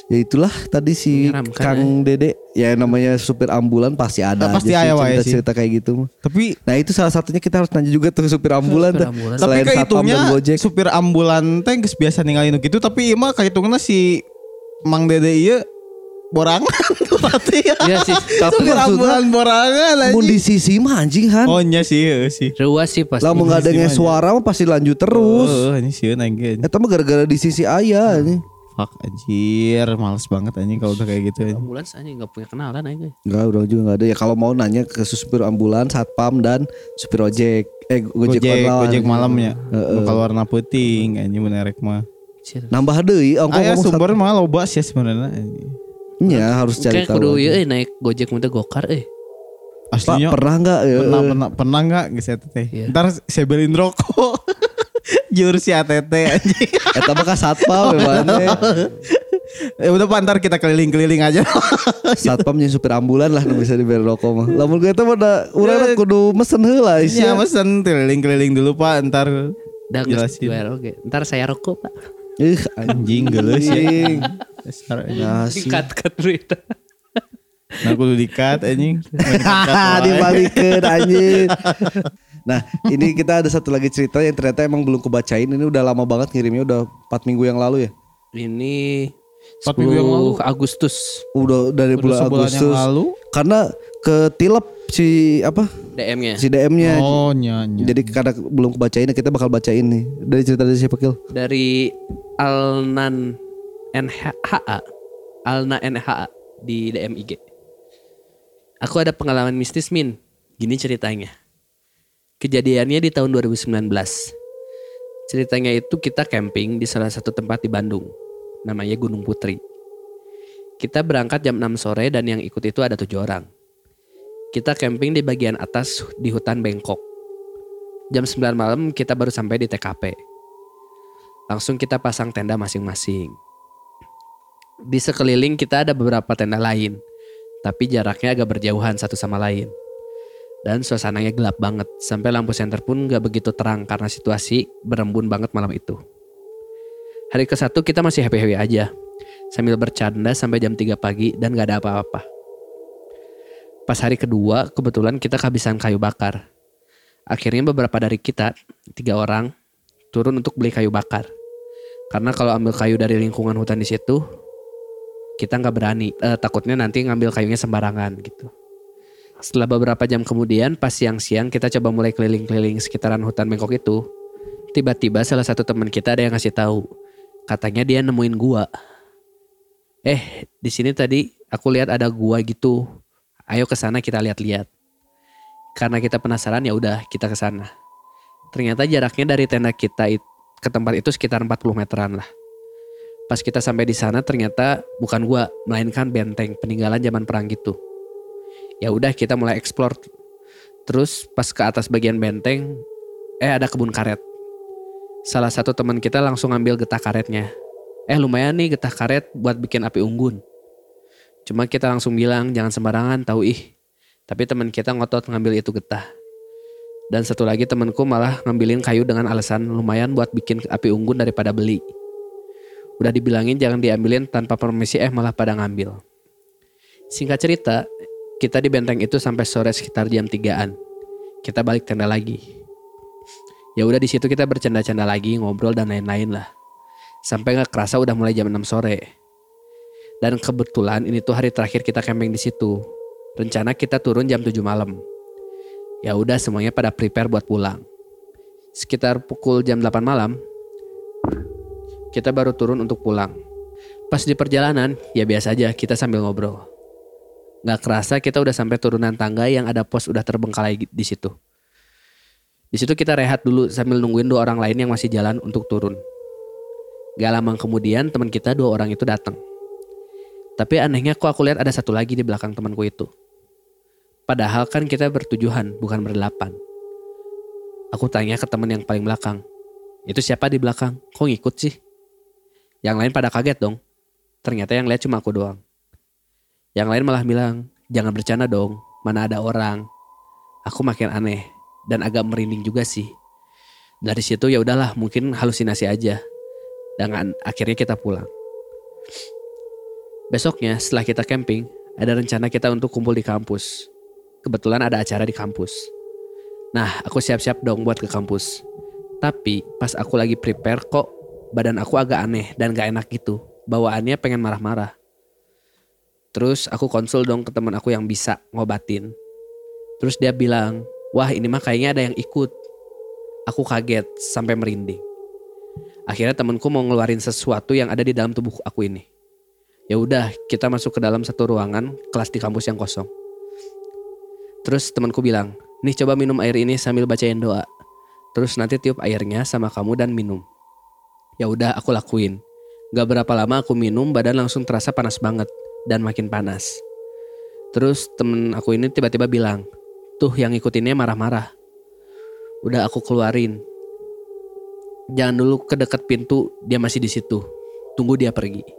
[0.09, 4.73] Ya itulah tadi si Menyeramkan, Kang Dede ya namanya supir ambulan pasti ada Ah, pasti
[4.73, 5.37] aja sih wae sih.
[5.37, 5.91] cerita-cerita kayak gitu.
[5.93, 6.07] mah.
[6.19, 9.37] Tapi Nah itu salah satunya kita harus nanya juga tuh supir ambulan Supir ambulan.
[9.37, 10.17] tapi kehitungnya
[10.57, 14.25] supir ambulan teh biasa ninggalin gitu tapi ieu mah kahitungna si
[14.81, 15.61] Mang Dede ieu
[16.29, 16.65] borangan
[17.19, 17.75] berarti ya.
[17.85, 18.15] Iya sih.
[18.15, 20.29] Tapi maksudnya borangan Mun anjing.
[20.29, 21.47] di sisi mah anjing han.
[21.49, 22.53] Oh nya sih heuh sih.
[22.55, 23.25] Ruas sih pasti.
[23.25, 25.49] Lah ada mah, suara mah pasti lanjut terus.
[25.49, 26.61] Oh, ini sih anjing.
[26.61, 28.39] Eta mah gara-gara di sisi ayah anjing.
[28.79, 31.59] Fuck anjir, males banget anjing kalau udah kayak gitu anjing.
[31.59, 33.07] Ambulans aja nggak punya kenalan aja.
[33.27, 34.05] Enggak, udah juga enggak ada.
[34.07, 36.63] Ya kalau mau nanya ke supir ambulan, satpam dan
[36.95, 37.67] supir ojek.
[37.91, 38.79] Eh, gojek, Gojek, online.
[38.85, 39.51] gojek malamnya.
[39.75, 39.99] Heeh.
[39.99, 42.07] Bakal warna putih anjing menerek mah.
[42.71, 45.33] Nambah deui ongkos Aya ngomong sumber mah loba sih sebenarnya.
[46.19, 47.17] Iya, harus cari Kayak tahu.
[47.17, 49.07] kudu ya eh, naik gojek muda gokar eh.
[49.89, 50.97] Pak, Aslinya pernah enggak ya?
[50.99, 52.67] pernah pernah pernah nggak geus eta teh.
[52.67, 52.85] Iya.
[52.89, 54.35] Ntar saya beliin rokok.
[55.31, 56.69] Jur si ATT anjing.
[56.99, 58.35] Eta mah satpam ya mana.
[59.75, 61.41] Eh udah Pak, ntar kita keliling-keliling aja.
[62.13, 64.45] Satpam yang supir ambulan lah nu bisa diberi rokok mah.
[64.45, 67.31] Lamun gue teh udah urang kudu mesen heula Ya sia.
[67.33, 69.25] mesen keliling-keliling dulu Pak, ntar
[69.89, 70.41] Udah geus Jelasin.
[70.43, 70.91] jual oke.
[71.01, 71.93] Ntar saya rokok pak.
[72.39, 73.67] Ih anjing geuleuh ya.
[73.67, 74.15] anjing.
[74.63, 75.27] Dasar anjing.
[75.27, 75.59] Nasi.
[75.67, 76.55] Dikat-kat berita.
[77.69, 79.03] Nah kudu dikat anjing.
[80.07, 81.47] Dibalikin anjing.
[82.47, 85.45] Nah ini kita ada satu lagi cerita yang ternyata emang belum kebacain.
[85.45, 86.81] Ini udah lama banget ngirimnya udah
[87.11, 87.91] 4 minggu yang lalu ya.
[88.33, 89.11] Ini
[89.65, 90.31] Empat minggu yang lalu.
[90.39, 90.95] 10 Agustus
[91.35, 92.55] Udah dari Udah bulan Agustus.
[92.55, 93.03] yang lalu.
[93.35, 93.59] Karena
[93.99, 96.33] ketilep si apa DM-nya.
[96.35, 96.99] si DM-nya.
[96.99, 97.85] Oh nyanyi.
[97.85, 100.03] Jadi karena belum kebacain kita bakal bacain nih.
[100.25, 101.15] Dari cerita dari siapa Kil?
[101.31, 101.93] Dari
[102.41, 103.37] Alnan
[103.95, 104.77] NHA.
[105.47, 106.27] Alna NHA
[106.63, 107.39] di DM IG.
[108.79, 110.19] Aku ada pengalaman mistis Min.
[110.59, 111.31] Gini ceritanya.
[112.39, 113.71] Kejadiannya di tahun 2019.
[115.29, 118.07] Ceritanya itu kita camping di salah satu tempat di Bandung.
[118.63, 119.59] Namanya Gunung Putri.
[120.79, 123.43] Kita berangkat jam 6 sore dan yang ikut itu ada tujuh orang.
[124.49, 126.97] Kita camping di bagian atas di hutan Bengkok.
[128.09, 130.17] Jam 9 malam kita baru sampai di TKP.
[131.45, 133.29] Langsung kita pasang tenda masing-masing.
[134.89, 136.97] Di sekeliling kita ada beberapa tenda lain,
[137.61, 139.69] tapi jaraknya agak berjauhan satu sama lain.
[140.65, 145.53] Dan suasananya gelap banget, sampai lampu senter pun gak begitu terang karena situasi berembun banget
[145.53, 145.93] malam itu.
[147.29, 148.89] Hari ke satu kita masih happy-happy aja,
[149.53, 152.38] sambil bercanda sampai jam 3 pagi dan gak ada apa-apa.
[153.89, 156.45] Pas hari kedua, kebetulan kita kehabisan kayu bakar.
[157.25, 158.53] Akhirnya beberapa dari kita,
[158.93, 159.49] tiga orang,
[160.13, 161.25] turun untuk beli kayu bakar.
[162.13, 164.21] Karena kalau ambil kayu dari lingkungan hutan di situ,
[165.41, 166.13] kita nggak berani.
[166.21, 168.53] Eh, takutnya nanti ngambil kayunya sembarangan gitu.
[169.41, 174.05] Setelah beberapa jam kemudian, pas siang-siang kita coba mulai keliling-keliling sekitaran hutan Bengkok itu.
[174.77, 176.85] Tiba-tiba salah satu teman kita ada yang ngasih tahu.
[177.49, 178.69] Katanya dia nemuin gua.
[180.05, 182.98] Eh, di sini tadi aku lihat ada gua gitu.
[183.49, 184.69] Ayo ke sana kita lihat-lihat.
[185.73, 187.65] Karena kita penasaran ya udah kita ke sana.
[188.53, 190.25] Ternyata jaraknya dari tenda kita it-
[190.61, 192.29] ke tempat itu sekitar 40 meteran lah.
[193.25, 197.73] Pas kita sampai di sana ternyata bukan gua, melainkan benteng peninggalan zaman perang gitu.
[198.81, 199.97] Ya udah kita mulai explore.
[200.85, 202.77] Terus pas ke atas bagian benteng,
[203.41, 204.21] eh ada kebun karet.
[205.25, 207.49] Salah satu teman kita langsung ngambil getah karetnya.
[208.09, 210.41] Eh lumayan nih getah karet buat bikin api unggun.
[211.49, 213.73] Cuma kita langsung bilang jangan sembarangan tahu ih.
[214.29, 216.05] Tapi teman kita ngotot ngambil itu getah.
[217.09, 221.49] Dan satu lagi temanku malah ngambilin kayu dengan alasan lumayan buat bikin api unggun daripada
[221.49, 221.81] beli.
[223.01, 225.97] Udah dibilangin jangan diambilin tanpa permisi eh malah pada ngambil.
[227.09, 227.89] Singkat cerita,
[228.37, 230.77] kita di benteng itu sampai sore sekitar jam 3-an.
[231.41, 232.61] Kita balik tenda lagi.
[233.73, 236.45] Ya udah di situ kita bercanda-canda lagi, ngobrol dan lain-lain lah.
[237.25, 239.18] Sampai nggak kerasa udah mulai jam 6 sore.
[240.19, 242.83] Dan kebetulan ini tuh hari terakhir kita camping di situ.
[243.39, 244.99] Rencana kita turun jam 7 malam.
[246.03, 247.83] Ya udah semuanya pada prepare buat pulang.
[248.75, 250.35] Sekitar pukul jam 8 malam,
[252.11, 253.31] kita baru turun untuk pulang.
[254.11, 256.67] Pas di perjalanan, ya biasa aja kita sambil ngobrol.
[257.63, 261.31] Gak kerasa kita udah sampai turunan tangga yang ada pos udah terbengkalai di situ.
[262.69, 265.95] Di situ kita rehat dulu sambil nungguin dua orang lain yang masih jalan untuk turun.
[267.19, 269.48] Gak lama kemudian teman kita dua orang itu datang.
[270.59, 273.07] Tapi anehnya kok aku lihat ada satu lagi di belakang temanku itu.
[274.27, 276.51] Padahal kan kita bertujuhan, bukan berdelapan.
[277.95, 279.39] Aku tanya ke teman yang paling belakang.
[280.03, 280.99] Itu siapa di belakang?
[281.15, 281.73] Kok ngikut sih?
[282.83, 283.79] Yang lain pada kaget dong.
[284.43, 285.63] Ternyata yang lihat cuma aku doang.
[286.75, 289.87] Yang lain malah bilang, jangan bercanda dong, mana ada orang.
[290.67, 291.47] Aku makin aneh
[291.87, 293.07] dan agak merinding juga sih.
[294.03, 296.19] Dari situ ya udahlah, mungkin halusinasi aja.
[296.99, 297.15] Dan
[297.47, 298.27] akhirnya kita pulang.
[300.29, 301.65] Besoknya setelah kita camping,
[301.97, 303.89] ada rencana kita untuk kumpul di kampus.
[304.45, 305.73] Kebetulan ada acara di kampus.
[306.69, 308.61] Nah, aku siap-siap dong buat ke kampus.
[309.17, 311.09] Tapi pas aku lagi prepare kok
[311.49, 313.41] badan aku agak aneh dan gak enak gitu.
[313.65, 314.93] Bawaannya pengen marah-marah.
[316.29, 319.09] Terus aku konsul dong ke teman aku yang bisa ngobatin.
[319.97, 322.53] Terus dia bilang, wah ini mah kayaknya ada yang ikut.
[323.49, 325.01] Aku kaget sampai merinding.
[326.05, 329.09] Akhirnya temanku mau ngeluarin sesuatu yang ada di dalam tubuh aku ini.
[329.89, 333.09] Ya udah, kita masuk ke dalam satu ruangan kelas di kampus yang kosong.
[334.61, 337.65] Terus temanku bilang, nih coba minum air ini sambil bacain doa.
[338.37, 340.45] Terus nanti tiup airnya sama kamu dan minum.
[341.41, 342.37] Ya udah, aku lakuin.
[342.93, 345.49] Gak berapa lama aku minum, badan langsung terasa panas banget
[345.89, 346.77] dan makin panas.
[347.73, 349.65] Terus temen aku ini tiba-tiba bilang,
[350.21, 351.49] tuh yang ikutinnya marah-marah.
[352.61, 353.57] Udah aku keluarin.
[355.17, 357.41] Jangan dulu ke dekat pintu, dia masih di situ.
[357.97, 358.78] Tunggu dia pergi.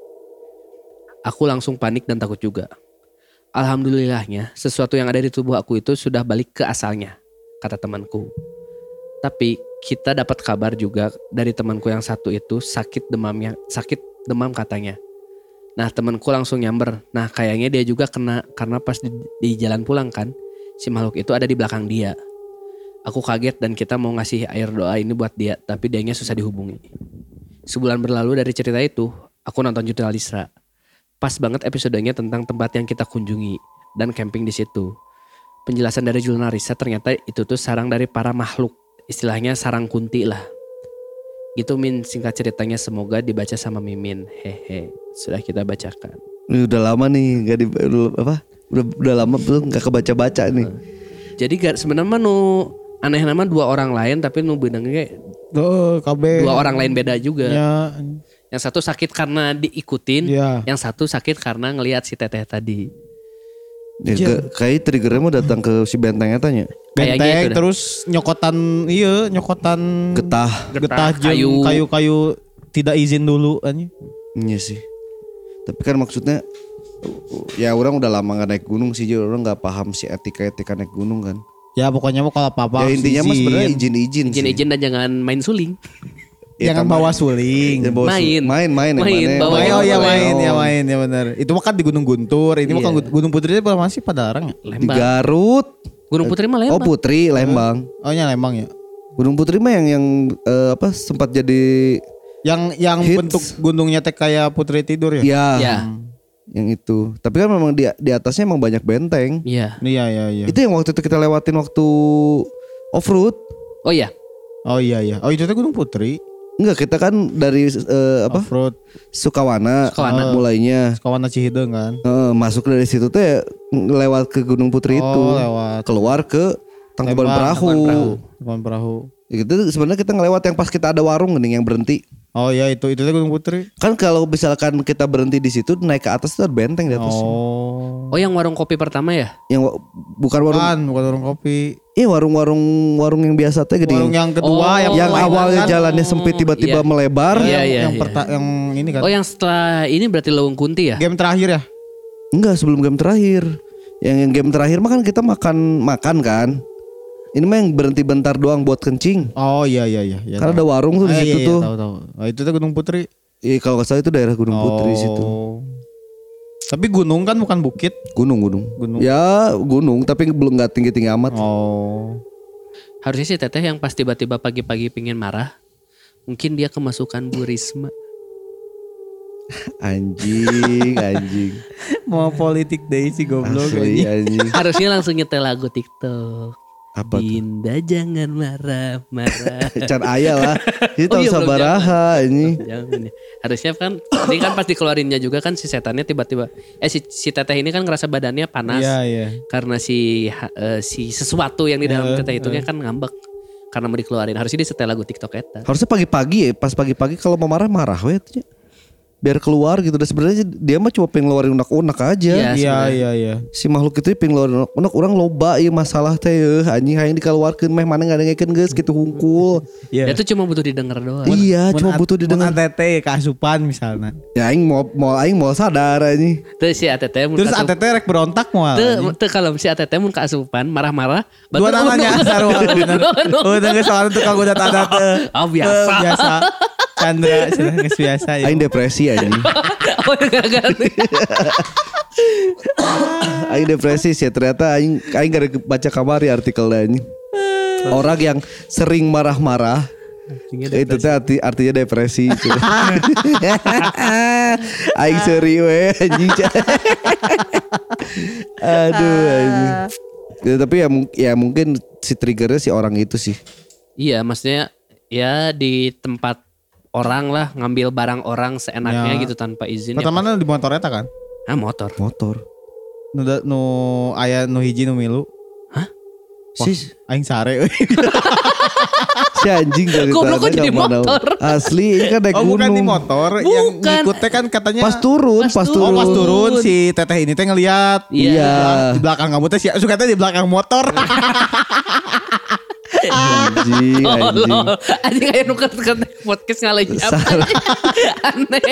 [1.21, 2.65] Aku langsung panik dan takut juga.
[3.51, 7.19] Alhamdulillahnya, sesuatu yang ada di tubuh aku itu sudah balik ke asalnya,
[7.59, 8.31] kata temanku.
[9.21, 14.01] Tapi kita dapat kabar juga dari temanku yang satu itu sakit demamnya, sakit
[14.31, 14.97] demam katanya.
[15.77, 17.05] Nah temanku langsung nyamber.
[17.13, 19.11] Nah kayaknya dia juga kena karena pas di,
[19.43, 20.33] di jalan pulang kan,
[20.81, 22.17] si makhluk itu ada di belakang dia.
[23.05, 26.81] Aku kaget dan kita mau ngasih air doa ini buat dia, tapi dianya susah dihubungi.
[27.65, 29.09] Sebulan berlalu dari cerita itu,
[29.45, 30.49] aku nonton Judul Alisra.
[31.21, 33.61] Pas banget episodenya tentang tempat yang kita kunjungi
[34.01, 34.97] dan camping di situ.
[35.69, 38.73] Penjelasan dari Julnarisa ternyata itu tuh sarang dari para makhluk.
[39.05, 40.41] Istilahnya sarang kunti lah.
[41.61, 44.25] Gitu Min singkat ceritanya semoga dibaca sama Mimin.
[44.41, 44.89] Hehe.
[45.13, 46.17] Sudah kita bacakan.
[46.49, 47.67] Ini udah lama nih nggak di
[48.17, 48.41] apa?
[48.73, 50.73] Udah udah lama belum nggak kebaca-baca nih.
[51.37, 52.65] Jadi gak sebenarnya nu
[53.05, 55.09] aneh nama dua orang lain tapi nu benangnya
[55.53, 56.49] Tuh, KB.
[56.49, 57.45] dua orang lain beda juga.
[57.49, 57.73] Ya,
[58.51, 60.67] Yang satu sakit karena diikutin, Iya.
[60.67, 62.91] yang satu sakit karena ngelihat si teteh tadi.
[64.01, 66.67] Ya, ke- kayak triggernya mau datang ke si benteng tanya.
[66.97, 67.55] Benteng dah.
[67.55, 68.57] terus nyokotan
[68.89, 69.81] iya nyokotan
[70.17, 70.51] Getah.
[70.73, 71.53] getah jeung kayu.
[71.63, 72.19] kayu-kayu
[72.73, 73.93] tidak izin dulu anjing.
[74.35, 74.81] Iya sih.
[75.63, 76.41] Tapi kan maksudnya
[77.55, 80.91] ya orang udah lama gak naik gunung sih jadi orang nggak paham si etika-etika naik
[80.91, 81.37] gunung kan.
[81.77, 83.39] Ya pokoknya mau kalau apa-apa ya intinya mah izin.
[83.39, 84.35] sebenarnya izin-izin sih.
[84.35, 85.77] Izin-izin dan jangan main suling.
[86.61, 87.79] Ya, Jangan kan, bawa suling.
[87.81, 88.43] jangan bawa su- Main.
[88.45, 89.35] main, main, ya, Main, mana?
[89.35, 91.27] bawa Oh, Banyak oh ya main ya main ya benar.
[91.35, 92.55] Itu mah kan di Gunung Guntur.
[92.55, 93.09] Ini mah kan Iya.
[93.09, 94.55] Gunung Putri itu masih pada larang ya.
[94.55, 94.93] Di Lembang.
[94.95, 95.67] Garut.
[96.07, 96.85] Gunung Putri mah Oh Lembang.
[96.85, 97.77] Putri, Lembang.
[97.99, 98.69] Oh nya Lembang ya.
[99.11, 100.05] Gunung Putri mah yang yang
[100.39, 101.97] eh, apa sempat jadi
[102.41, 103.17] Yang yang Hits.
[103.17, 105.23] bentuk gunungnya teh kayak Putri Tidur ya.
[105.23, 105.77] ya, Ya.
[106.51, 107.17] yang itu.
[107.19, 109.41] Tapi kan memang di di atasnya emang banyak benteng.
[109.43, 109.77] Iya.
[109.79, 110.45] Iya iya iya.
[110.45, 111.87] Itu yang waktu itu kita lewatin waktu
[112.91, 113.33] off road.
[113.83, 114.13] Oh iya.
[114.63, 115.17] Oh iya iya.
[115.19, 116.21] Oh itu teh Gunung Putri.
[116.61, 118.45] Enggak, kita kan dari eh, apa?
[118.45, 118.77] Off-road.
[119.09, 120.37] Sukawana, Sukawana.
[120.37, 120.93] mulainya.
[121.01, 121.93] Kawan Cihideung kan.
[122.05, 123.41] Eh, masuk dari situ teh
[123.73, 125.21] lewat ke Gunung Putri itu.
[125.25, 125.89] Oh lewat.
[125.89, 126.53] Keluar ke
[127.01, 127.67] Tangkuban Perahu.
[127.73, 128.61] Tangkuban Perahu.
[128.61, 128.97] Perahu.
[129.33, 132.05] Itu sebenarnya kita ngelewat yang pas kita ada warung gini yang berhenti.
[132.37, 133.73] Oh iya itu itu teh Gunung Putri.
[133.81, 137.17] Kan kalau misalkan kita berhenti di situ naik ke atas itu ada benteng di atas.
[137.17, 138.00] Oh.
[138.11, 139.39] Oh yang warung kopi pertama ya?
[139.47, 139.77] Yang wa-
[140.19, 141.59] bukan warung Bukan, bukan warung kopi.
[141.93, 142.63] Iya warung-warung
[142.97, 143.93] warung yang biasa teh gede.
[143.93, 144.79] Warung yang kedua Oh.
[144.81, 146.87] yang yang awalnya kan, jalannya sempit tiba-tiba Iya.
[146.87, 147.37] melebar.
[147.39, 148.01] Iya, yang, iya, yang, iya.
[148.01, 149.01] perta- yang ini kan.
[149.01, 150.97] Oh yang setelah ini berarti Lewung Kunti ya?
[150.97, 151.61] Game terakhir ya?
[152.31, 153.43] Enggak sebelum game terakhir.
[154.01, 156.49] Yang yang game terakhir mah kan kita makan makan kan.
[157.31, 159.31] Ini mah yang berhenti bentar doang buat kencing.
[159.35, 160.19] Oh iya iya iya.
[160.21, 160.69] iya Karena ada tahu.
[160.69, 161.61] warung tuh di Ah, situ iya, iya, tuh.
[161.61, 161.93] tahu tahu.
[162.13, 163.03] Oh, itu tuh Gunung Putri.
[163.39, 164.97] Iya kalau nggak salah itu daerah Gunung Putri oh.
[164.97, 165.25] situ.
[166.71, 167.91] Tapi gunung kan bukan bukit.
[168.15, 168.71] Gunung gunung.
[168.79, 169.03] Gunung.
[169.03, 171.35] Ya gunung tapi belum nggak tinggi tinggi amat.
[171.35, 172.23] Oh.
[173.03, 175.59] Harusnya si teteh yang pas tiba-tiba pagi-pagi pingin marah.
[176.31, 177.91] Mungkin dia kemasukan Bu Risma.
[179.83, 181.59] Anjing anjing.
[182.07, 184.55] Mau politik deh si goblok Asli anjing.
[184.55, 186.55] Harusnya langsung nyetel lagu TikTok.
[186.91, 187.23] Apa tuh?
[187.23, 189.71] Dinda jangan marah-marah.
[189.91, 190.57] Can ayah lah.
[190.99, 192.59] Ini Oh tahu iya, sabaraha ini.
[192.59, 193.13] Jangan ya.
[193.47, 193.93] Harusnya kan
[194.27, 196.51] ini kan pas dikeluarinnya juga kan si setannya tiba-tiba
[196.83, 199.27] eh si, si teteh ini kan ngerasa badannya panas Iya iya.
[199.47, 203.15] karena si eh, si sesuatu yang di dalam teteh itu kan ngambek
[203.71, 204.35] karena mau dikeluarin.
[204.35, 205.61] Harusnya dia setel lagu TikTok eta.
[205.63, 208.45] Harusnya pagi-pagi ya, pas pagi-pagi kalau mau marah marah we tuh, ya.
[209.21, 209.95] Biar keluar gitu.
[209.95, 212.33] Dan sebenarnya dia mah cuma pengen ngeluarin unak-unak aja.
[212.33, 212.51] Iya.
[212.57, 213.35] Iya iya iya.
[213.53, 216.65] Si makhluk itu pengen ngeluarin unak-unak orang loba ieu masalah teh yeuh.
[216.65, 219.61] anjing hayang dikeluarkeun meh mana ngadengekeun geus gitu hungkul.
[219.91, 220.07] Iya.
[220.07, 221.27] Dia tuh cuma butuh didengar doang.
[221.35, 222.55] iya, Mun cuma butuh mun didengar.
[222.55, 224.15] ATT keasupan misalnya.
[224.39, 226.47] Ya aing mau mau aing mau sadar anjing.
[226.57, 228.71] Tuh si ATT mun Terus ATT rek berontak mau.
[229.13, 233.03] Tuh kalau si ATT mun keasupan marah-marah Dua namanya sarua bener.
[233.43, 234.87] Oh dengan soal tukang udah tuh.
[235.35, 235.93] Oh, biasa.
[235.99, 236.33] biasa.
[237.01, 238.53] Chandra geus biasa ya.
[238.53, 239.33] Aing depresi anjing.
[240.09, 240.71] Oh gara-gara
[243.53, 247.03] aing depresi sih ternyata aing aing gara baca kamari artikel anjing.
[247.89, 248.39] Orang yang
[248.69, 249.89] sering marah-marah
[250.53, 252.55] itu teh arti, artinya depresi gitu.
[255.03, 256.31] Aing seri we anjing.
[258.63, 259.75] Aduh anjing.
[260.41, 263.37] Ya, tapi ya, ya mungkin si triggernya si orang itu sih.
[263.99, 264.73] Iya maksudnya
[265.11, 266.41] ya di tempat
[266.91, 269.21] orang lah ngambil barang orang seenaknya Ya.
[269.21, 269.99] gitu tanpa izin ya.
[269.99, 271.05] Pertama di motor eta kan.
[271.45, 271.91] Ah motor.
[271.97, 272.43] Motor.
[273.11, 273.61] Nu da- nu
[274.15, 275.27] aya nu hiji nu milu.
[276.53, 276.75] Si,
[277.07, 277.71] Aing sare euy.
[279.39, 281.07] si anjing dari Goblok kok jadi motor?
[281.07, 281.39] tahu.
[281.41, 282.91] Asli ini kan naik Oh bukan di gunung.
[282.91, 284.03] motor yang Bukan.
[284.03, 285.79] ngikutnya kan katanya Pas turun, Pas pas turun.
[285.81, 285.95] turun.
[285.95, 288.53] Oh pas turun si teteh ini teh ngeliat Iya.
[288.93, 290.91] Di belakang kamu teh si suka teh di belakang motor
[293.09, 294.51] Anjing, Oh, anjing.
[295.01, 295.93] Anjing kayak nuker ke
[296.27, 297.19] podcast ngalahin apa.
[298.29, 298.63] Aneh.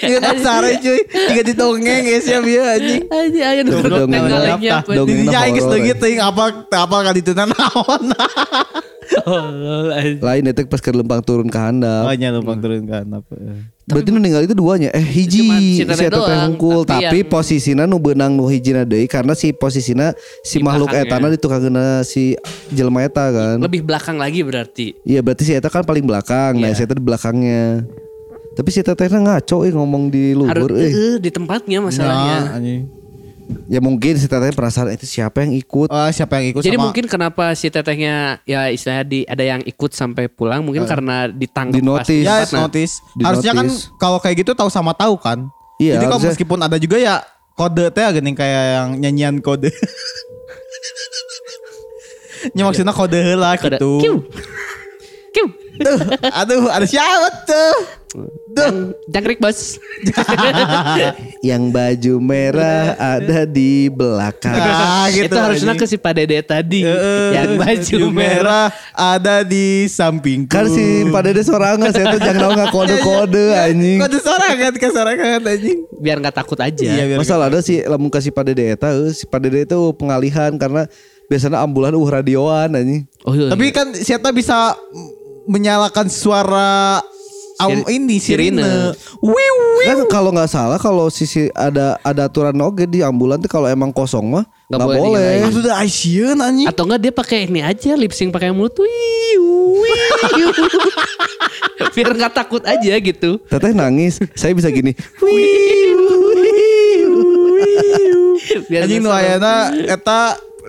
[0.00, 1.00] Ingat sare cuy.
[1.04, 3.02] Tiga di dongeng ya sih ya anjing.
[3.12, 4.76] Anjing ayo nuker Dongeng ke ngalahin apa?
[4.80, 4.90] apa.
[4.96, 5.96] Dongeng aing geus eh.
[6.00, 8.04] teuing apa apa kali itu naon.
[9.22, 10.18] Oh, anjing.
[10.18, 12.10] Lain itu pas ke lempang turun ke handap.
[12.10, 13.34] Oh nya lupa turun kan apa.
[13.86, 14.90] Berarti nu ninggal itu duanya.
[14.90, 19.54] Eh hiji si hungkul tapi tapi yang- posisina nu beunang nu hijina deui karena si
[19.54, 20.10] posisina
[20.42, 22.34] si Di makhluk etana ditukangna si
[22.74, 23.62] jelema eta kan.
[23.62, 24.98] Lebih belakang lagi berarti.
[25.06, 26.58] Iya berarti si eta kan paling belakang.
[26.58, 26.76] Nah, Iya.
[26.76, 27.86] si eta di belakangnya.
[28.56, 30.90] Tapi si tetehnya ngaco eh ngomong di Harus luhur eh.
[30.90, 32.38] eh, di tempatnya masalahnya.
[32.42, 32.82] Ya, anjing.
[33.66, 35.86] Ya mungkin si tetehnya perasaan itu siapa yang ikut.
[35.86, 39.62] Oh, siapa yang ikut Jadi sama mungkin kenapa si tetehnya ya istilahnya di ada yang
[39.62, 42.22] ikut sampai pulang mungkin karena ditangkap Di notice.
[42.22, 42.62] Ya, pas di tempatnya.
[42.66, 42.92] notice.
[43.14, 43.66] Di Harusnya kan
[43.98, 45.46] kalau kayak gitu tahu sama tahu kan.
[45.78, 47.22] Iya, Jadi kalau meskipun ada juga ya
[47.52, 49.70] kode teh gini kayak yang nyanyian kode.
[52.54, 53.92] Ya maksudnya kode heula Kode, gitu.
[53.98, 54.16] kiu.
[55.34, 55.46] Kiu.
[55.76, 55.98] Tuh,
[56.30, 57.74] aduh, ada siapa tuh?
[58.56, 58.96] Tuh.
[59.12, 59.76] Jangkrik bos.
[61.48, 64.56] Yang baju merah ada di belakang.
[64.56, 65.28] Ah, gitu.
[65.28, 66.80] Itu harusnya ke si Pak Dede tadi.
[66.82, 68.72] Eh, yang baju merah.
[68.96, 70.48] ada di sampingku.
[70.48, 73.98] Kan si Pak Dede sorangan saya tuh jangan nggak kode-kode anjing.
[74.00, 75.78] Kode sorangan ke sorangan anjing.
[76.00, 76.82] Biar nggak takut aja.
[76.82, 80.56] Iya, Masalah ada si lamun kasih Pak Dede eta eh, si Pak Dede itu pengalihan
[80.56, 80.88] karena
[81.28, 83.04] biasanya ambulan uh radioan anjing.
[83.26, 83.74] Oh, iya, Tapi iya.
[83.74, 84.74] kan siapa bisa
[85.46, 87.02] menyalakan suara
[87.56, 88.92] Sir- ini sirine.
[89.86, 93.88] Kan kalau nggak salah kalau sisi ada ada aturan oge di ambulan tuh kalau emang
[93.90, 95.30] kosong mah Nggak nggak boleh boleh.
[95.40, 96.66] Ah, sudah Asian anjing.
[96.66, 98.76] Atau enggak dia pakai ini aja lip sync pakai mulut.
[98.76, 99.46] Wiu.
[101.96, 103.40] Biar nggak takut aja gitu.
[103.46, 104.92] Teteh nangis, saya bisa gini.
[108.66, 109.38] Biar Anjing nu nggak serem.
[109.38, 109.54] ayana
[109.86, 110.20] eta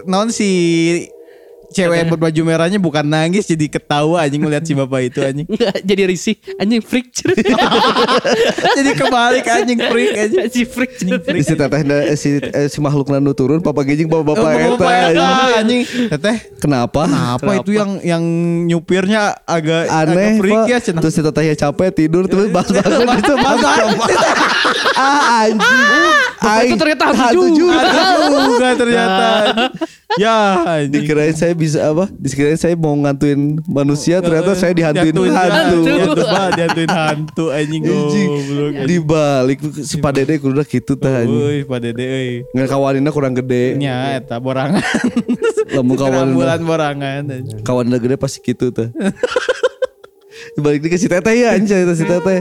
[0.05, 0.49] naon si
[1.77, 5.45] cewek berbaju merahnya bukan nangis jadi ketawa anjing melihat si bapak itu anjing.
[5.47, 7.07] Nggak, jadi risih anjing freak
[8.73, 10.45] jadi kebalik anjing freak anjing.
[10.49, 10.91] si freak
[11.39, 14.49] si teteh na- eh, si, eh, si makhluk nanu turun papa gijing bapak bapak Oh,
[14.49, 15.27] eta bapak eta,
[15.59, 15.81] anjing.
[16.09, 17.01] Teteh Kenapa?
[17.37, 18.23] Apa itu yang yang
[18.65, 20.67] nyupirnya agak agak Aneh freak Pak.
[20.67, 21.01] ya cenah.
[21.01, 23.59] Terus si tetehnya capek tidur terus bas bangun itu bas
[24.95, 25.81] Ah anjing.
[26.37, 29.29] Bapak itu ternyata hantu juga ternyata.
[30.15, 30.37] ya
[30.79, 31.03] anjing.
[31.03, 32.07] Dikirain saya bisa apa?
[32.15, 35.81] Dikirain saya mau ngantuin manusia ternyata saya dihantuin hantu.
[36.53, 38.71] Dihantuin, hantu anjing goblok.
[38.87, 41.35] Di balik si Pak Dede kudu gitu tah anjing.
[41.35, 42.33] Euy, Pak Dede euy.
[42.55, 43.75] Nggak kawaninnya kurang gede.
[43.75, 44.79] Nya eta borangan.
[45.75, 47.21] Lamun kawaninna bulan borangan
[47.67, 48.87] kawaninna gede pasti gitu tah.
[50.63, 52.39] Balik ke si Teteh ya anjing itu si Teteh.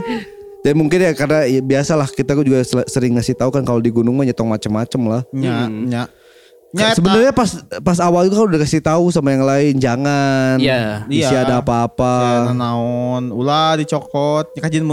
[0.66, 2.61] Dan mungkin ya karena ya, biasalah kita juga
[2.91, 5.22] sering ngasih tahu kan kalau di gunung mah nyetong macem-macem lah.
[5.31, 6.05] Nya nya.
[6.11, 6.26] Nya
[6.73, 10.57] eta- Sebenarnya pas pas awal itu kan udah kasih tahu sama yang lain jangan.
[10.57, 11.07] Iya.
[11.07, 11.43] Isi Iya.
[11.43, 12.14] ada apa-apa.
[12.45, 14.85] Ya, naon ulah dicokot ya kajian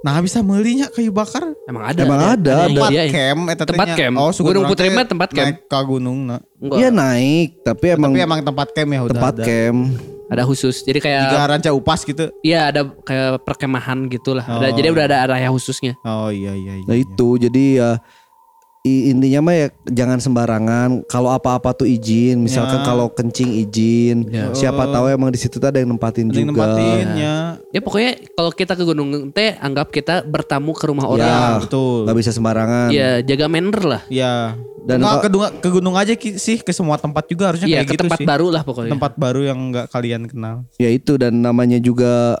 [0.00, 1.96] nah bisa meuli nya kayu bakar Emang ada.
[1.98, 3.08] Emang ada, yang tempat nyediain.
[3.10, 4.14] camp eta teh Tempat camp.
[4.14, 5.48] oh suku Gunung Putri mah tempat camp.
[5.48, 6.40] naik ke gunung nah.
[6.60, 9.44] Iya naik, tapi emang, tapi emang tempat camp ya udah tempat ada.
[9.44, 9.78] camp.
[10.26, 10.80] ada khusus.
[10.82, 14.40] Jadi kayak Tiga ranca upas gitu Iya ada kayak perkemahan gitulah.
[14.42, 15.96] Ada, Oh, jadi udah ada area khususnya.
[16.02, 18.00] oh iya iya iya Nah itu jadi ya i-
[18.84, 20.88] intinya mah ya jangan sembarangan.
[21.04, 22.36] Kalau apa-apa tuh izin.
[22.38, 22.84] Misalkan Ya.
[22.84, 24.28] kalau kencing izin.
[24.28, 24.52] Ya.
[24.52, 26.68] Siapa tahu emang di situ tuh ada yang nempatin Ada yang juga.
[26.68, 27.34] nempatinnya
[27.66, 31.50] Ya pokoknya kalau kita ke gunung teh anggap kita bertamu ke rumah Ya, orang.
[31.60, 32.04] betul.
[32.04, 32.88] Gak bisa sembarangan.
[32.90, 34.02] Ya jaga manner lah.
[34.06, 34.60] Iya.
[34.84, 37.80] Dan kok- ke, gunung, ke gunung aja ki- sih ke semua tempat juga harusnya Iya
[37.80, 38.28] kayak ke gitu tempat sih.
[38.28, 38.92] baru lah pokoknya.
[38.92, 40.68] Tempat baru yang nggak kalian kenal.
[40.76, 42.36] Ya itu dan namanya juga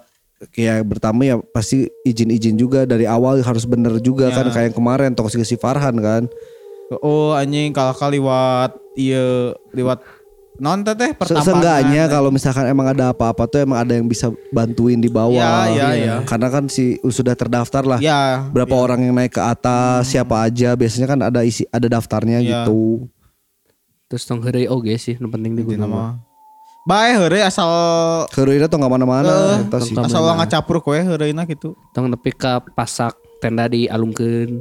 [0.50, 4.36] kayak bertamu ya pasti izin-izin juga dari awal harus bener juga Ya.
[4.36, 6.28] kan kayak yang kemarin toksik si Farhan kan.
[7.00, 10.04] Oh anjing kalau kali lewat iya lewat
[10.54, 11.46] non teh Se- pertambangan.
[11.50, 15.66] Seenggaknya kalau misalkan emang ada apa-apa tuh emang ada yang bisa bantuin di bawah.
[15.66, 16.14] Ya, ya, ya.
[16.22, 17.98] Karena kan si sudah terdaftar lah.
[17.98, 18.46] Ya.
[18.54, 20.78] Berapa orang yang naik ke atas, siapa aja.
[20.78, 22.62] Biasanya kan ada isi ada daftarnya Ya.
[22.62, 23.10] gitu.
[24.06, 26.22] Terus tong oge sih nu penting di nama.
[26.84, 27.64] Bae heureuy asal
[28.28, 29.56] Keruina tuh nggak mana-mana.
[29.56, 29.96] Eh, Eta sih.
[29.96, 31.72] tong- asal ngacapruk we heureuina gitu.
[31.96, 34.60] Tong nepi ka pasak tenda di alungkeun.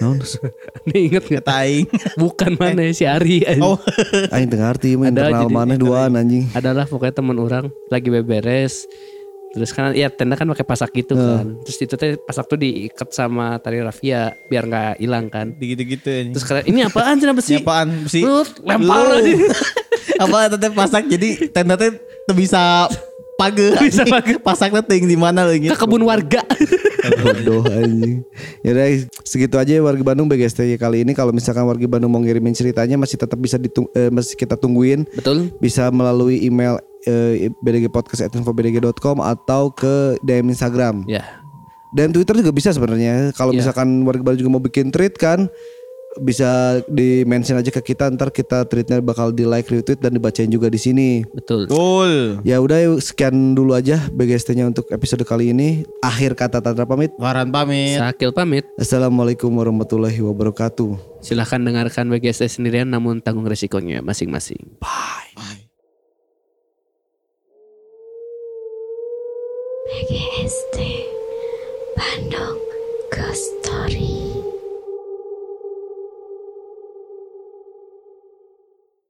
[0.00, 0.16] Naon?
[0.88, 1.44] Nih inget gak?
[1.44, 1.84] Taing.
[2.24, 3.44] Bukan mana si Ari.
[3.44, 3.60] anjing.
[3.60, 3.76] Oh.
[4.32, 6.48] Aing teu ngarti mah Ada, internal mana duaan anjing.
[6.56, 8.88] Adalah pokoknya teman orang lagi beberes.
[9.52, 11.60] Terus kan ya tenda kan pakai pasak gitu kan.
[11.68, 15.52] Terus itu teh pasak tuh diikat sama tali rafia biar nggak hilang kan.
[15.60, 16.32] Gitu-gitu anjing.
[16.32, 17.52] Terus kalian ini apaan sih apa sih?
[17.52, 17.88] Ini apaan?
[18.24, 19.34] Lu lempar aja.
[20.22, 21.92] Apa teteh pasak jadi tenda teh
[22.32, 22.86] bisa
[23.36, 23.68] Page.
[23.84, 24.40] Bisa page.
[24.46, 25.68] Pasang ting di mana lagi?
[25.68, 26.40] Ke kebun warga.
[27.20, 28.24] Bodoh anjing.
[28.64, 28.86] Ya udah
[29.22, 32.96] segitu aja ya warga Bandung BGST kali ini kalau misalkan warga Bandung mau ngirimin ceritanya
[32.96, 35.52] masih tetap bisa ditung eh, masih kita tungguin Betul.
[35.60, 41.04] bisa melalui email eh, bdgpodcast@infobdg.com atau ke DM Instagram.
[41.04, 41.22] Ya.
[41.92, 43.36] Dan Twitter juga bisa sebenarnya.
[43.36, 43.62] Kalau Iya.
[43.62, 45.46] misalkan warga baru juga mau bikin tweet kan
[46.20, 50.48] bisa di mention aja ke kita ntar kita tweetnya bakal di like retweet dan dibacain
[50.48, 51.08] juga di sini.
[51.34, 51.66] Betul.
[51.66, 52.40] Betul.
[52.44, 55.82] Ya udah yuk, sekian dulu aja BGST-nya untuk episode kali ini.
[56.04, 57.12] Akhir kata Tantra pamit.
[57.16, 57.98] Waran pamit.
[57.98, 58.64] Sakil pamit.
[58.76, 61.20] Assalamualaikum warahmatullahi wabarakatuh.
[61.24, 64.78] Silahkan dengarkan BGST sendirian namun tanggung resikonya masing-masing.
[69.86, 70.35] BGST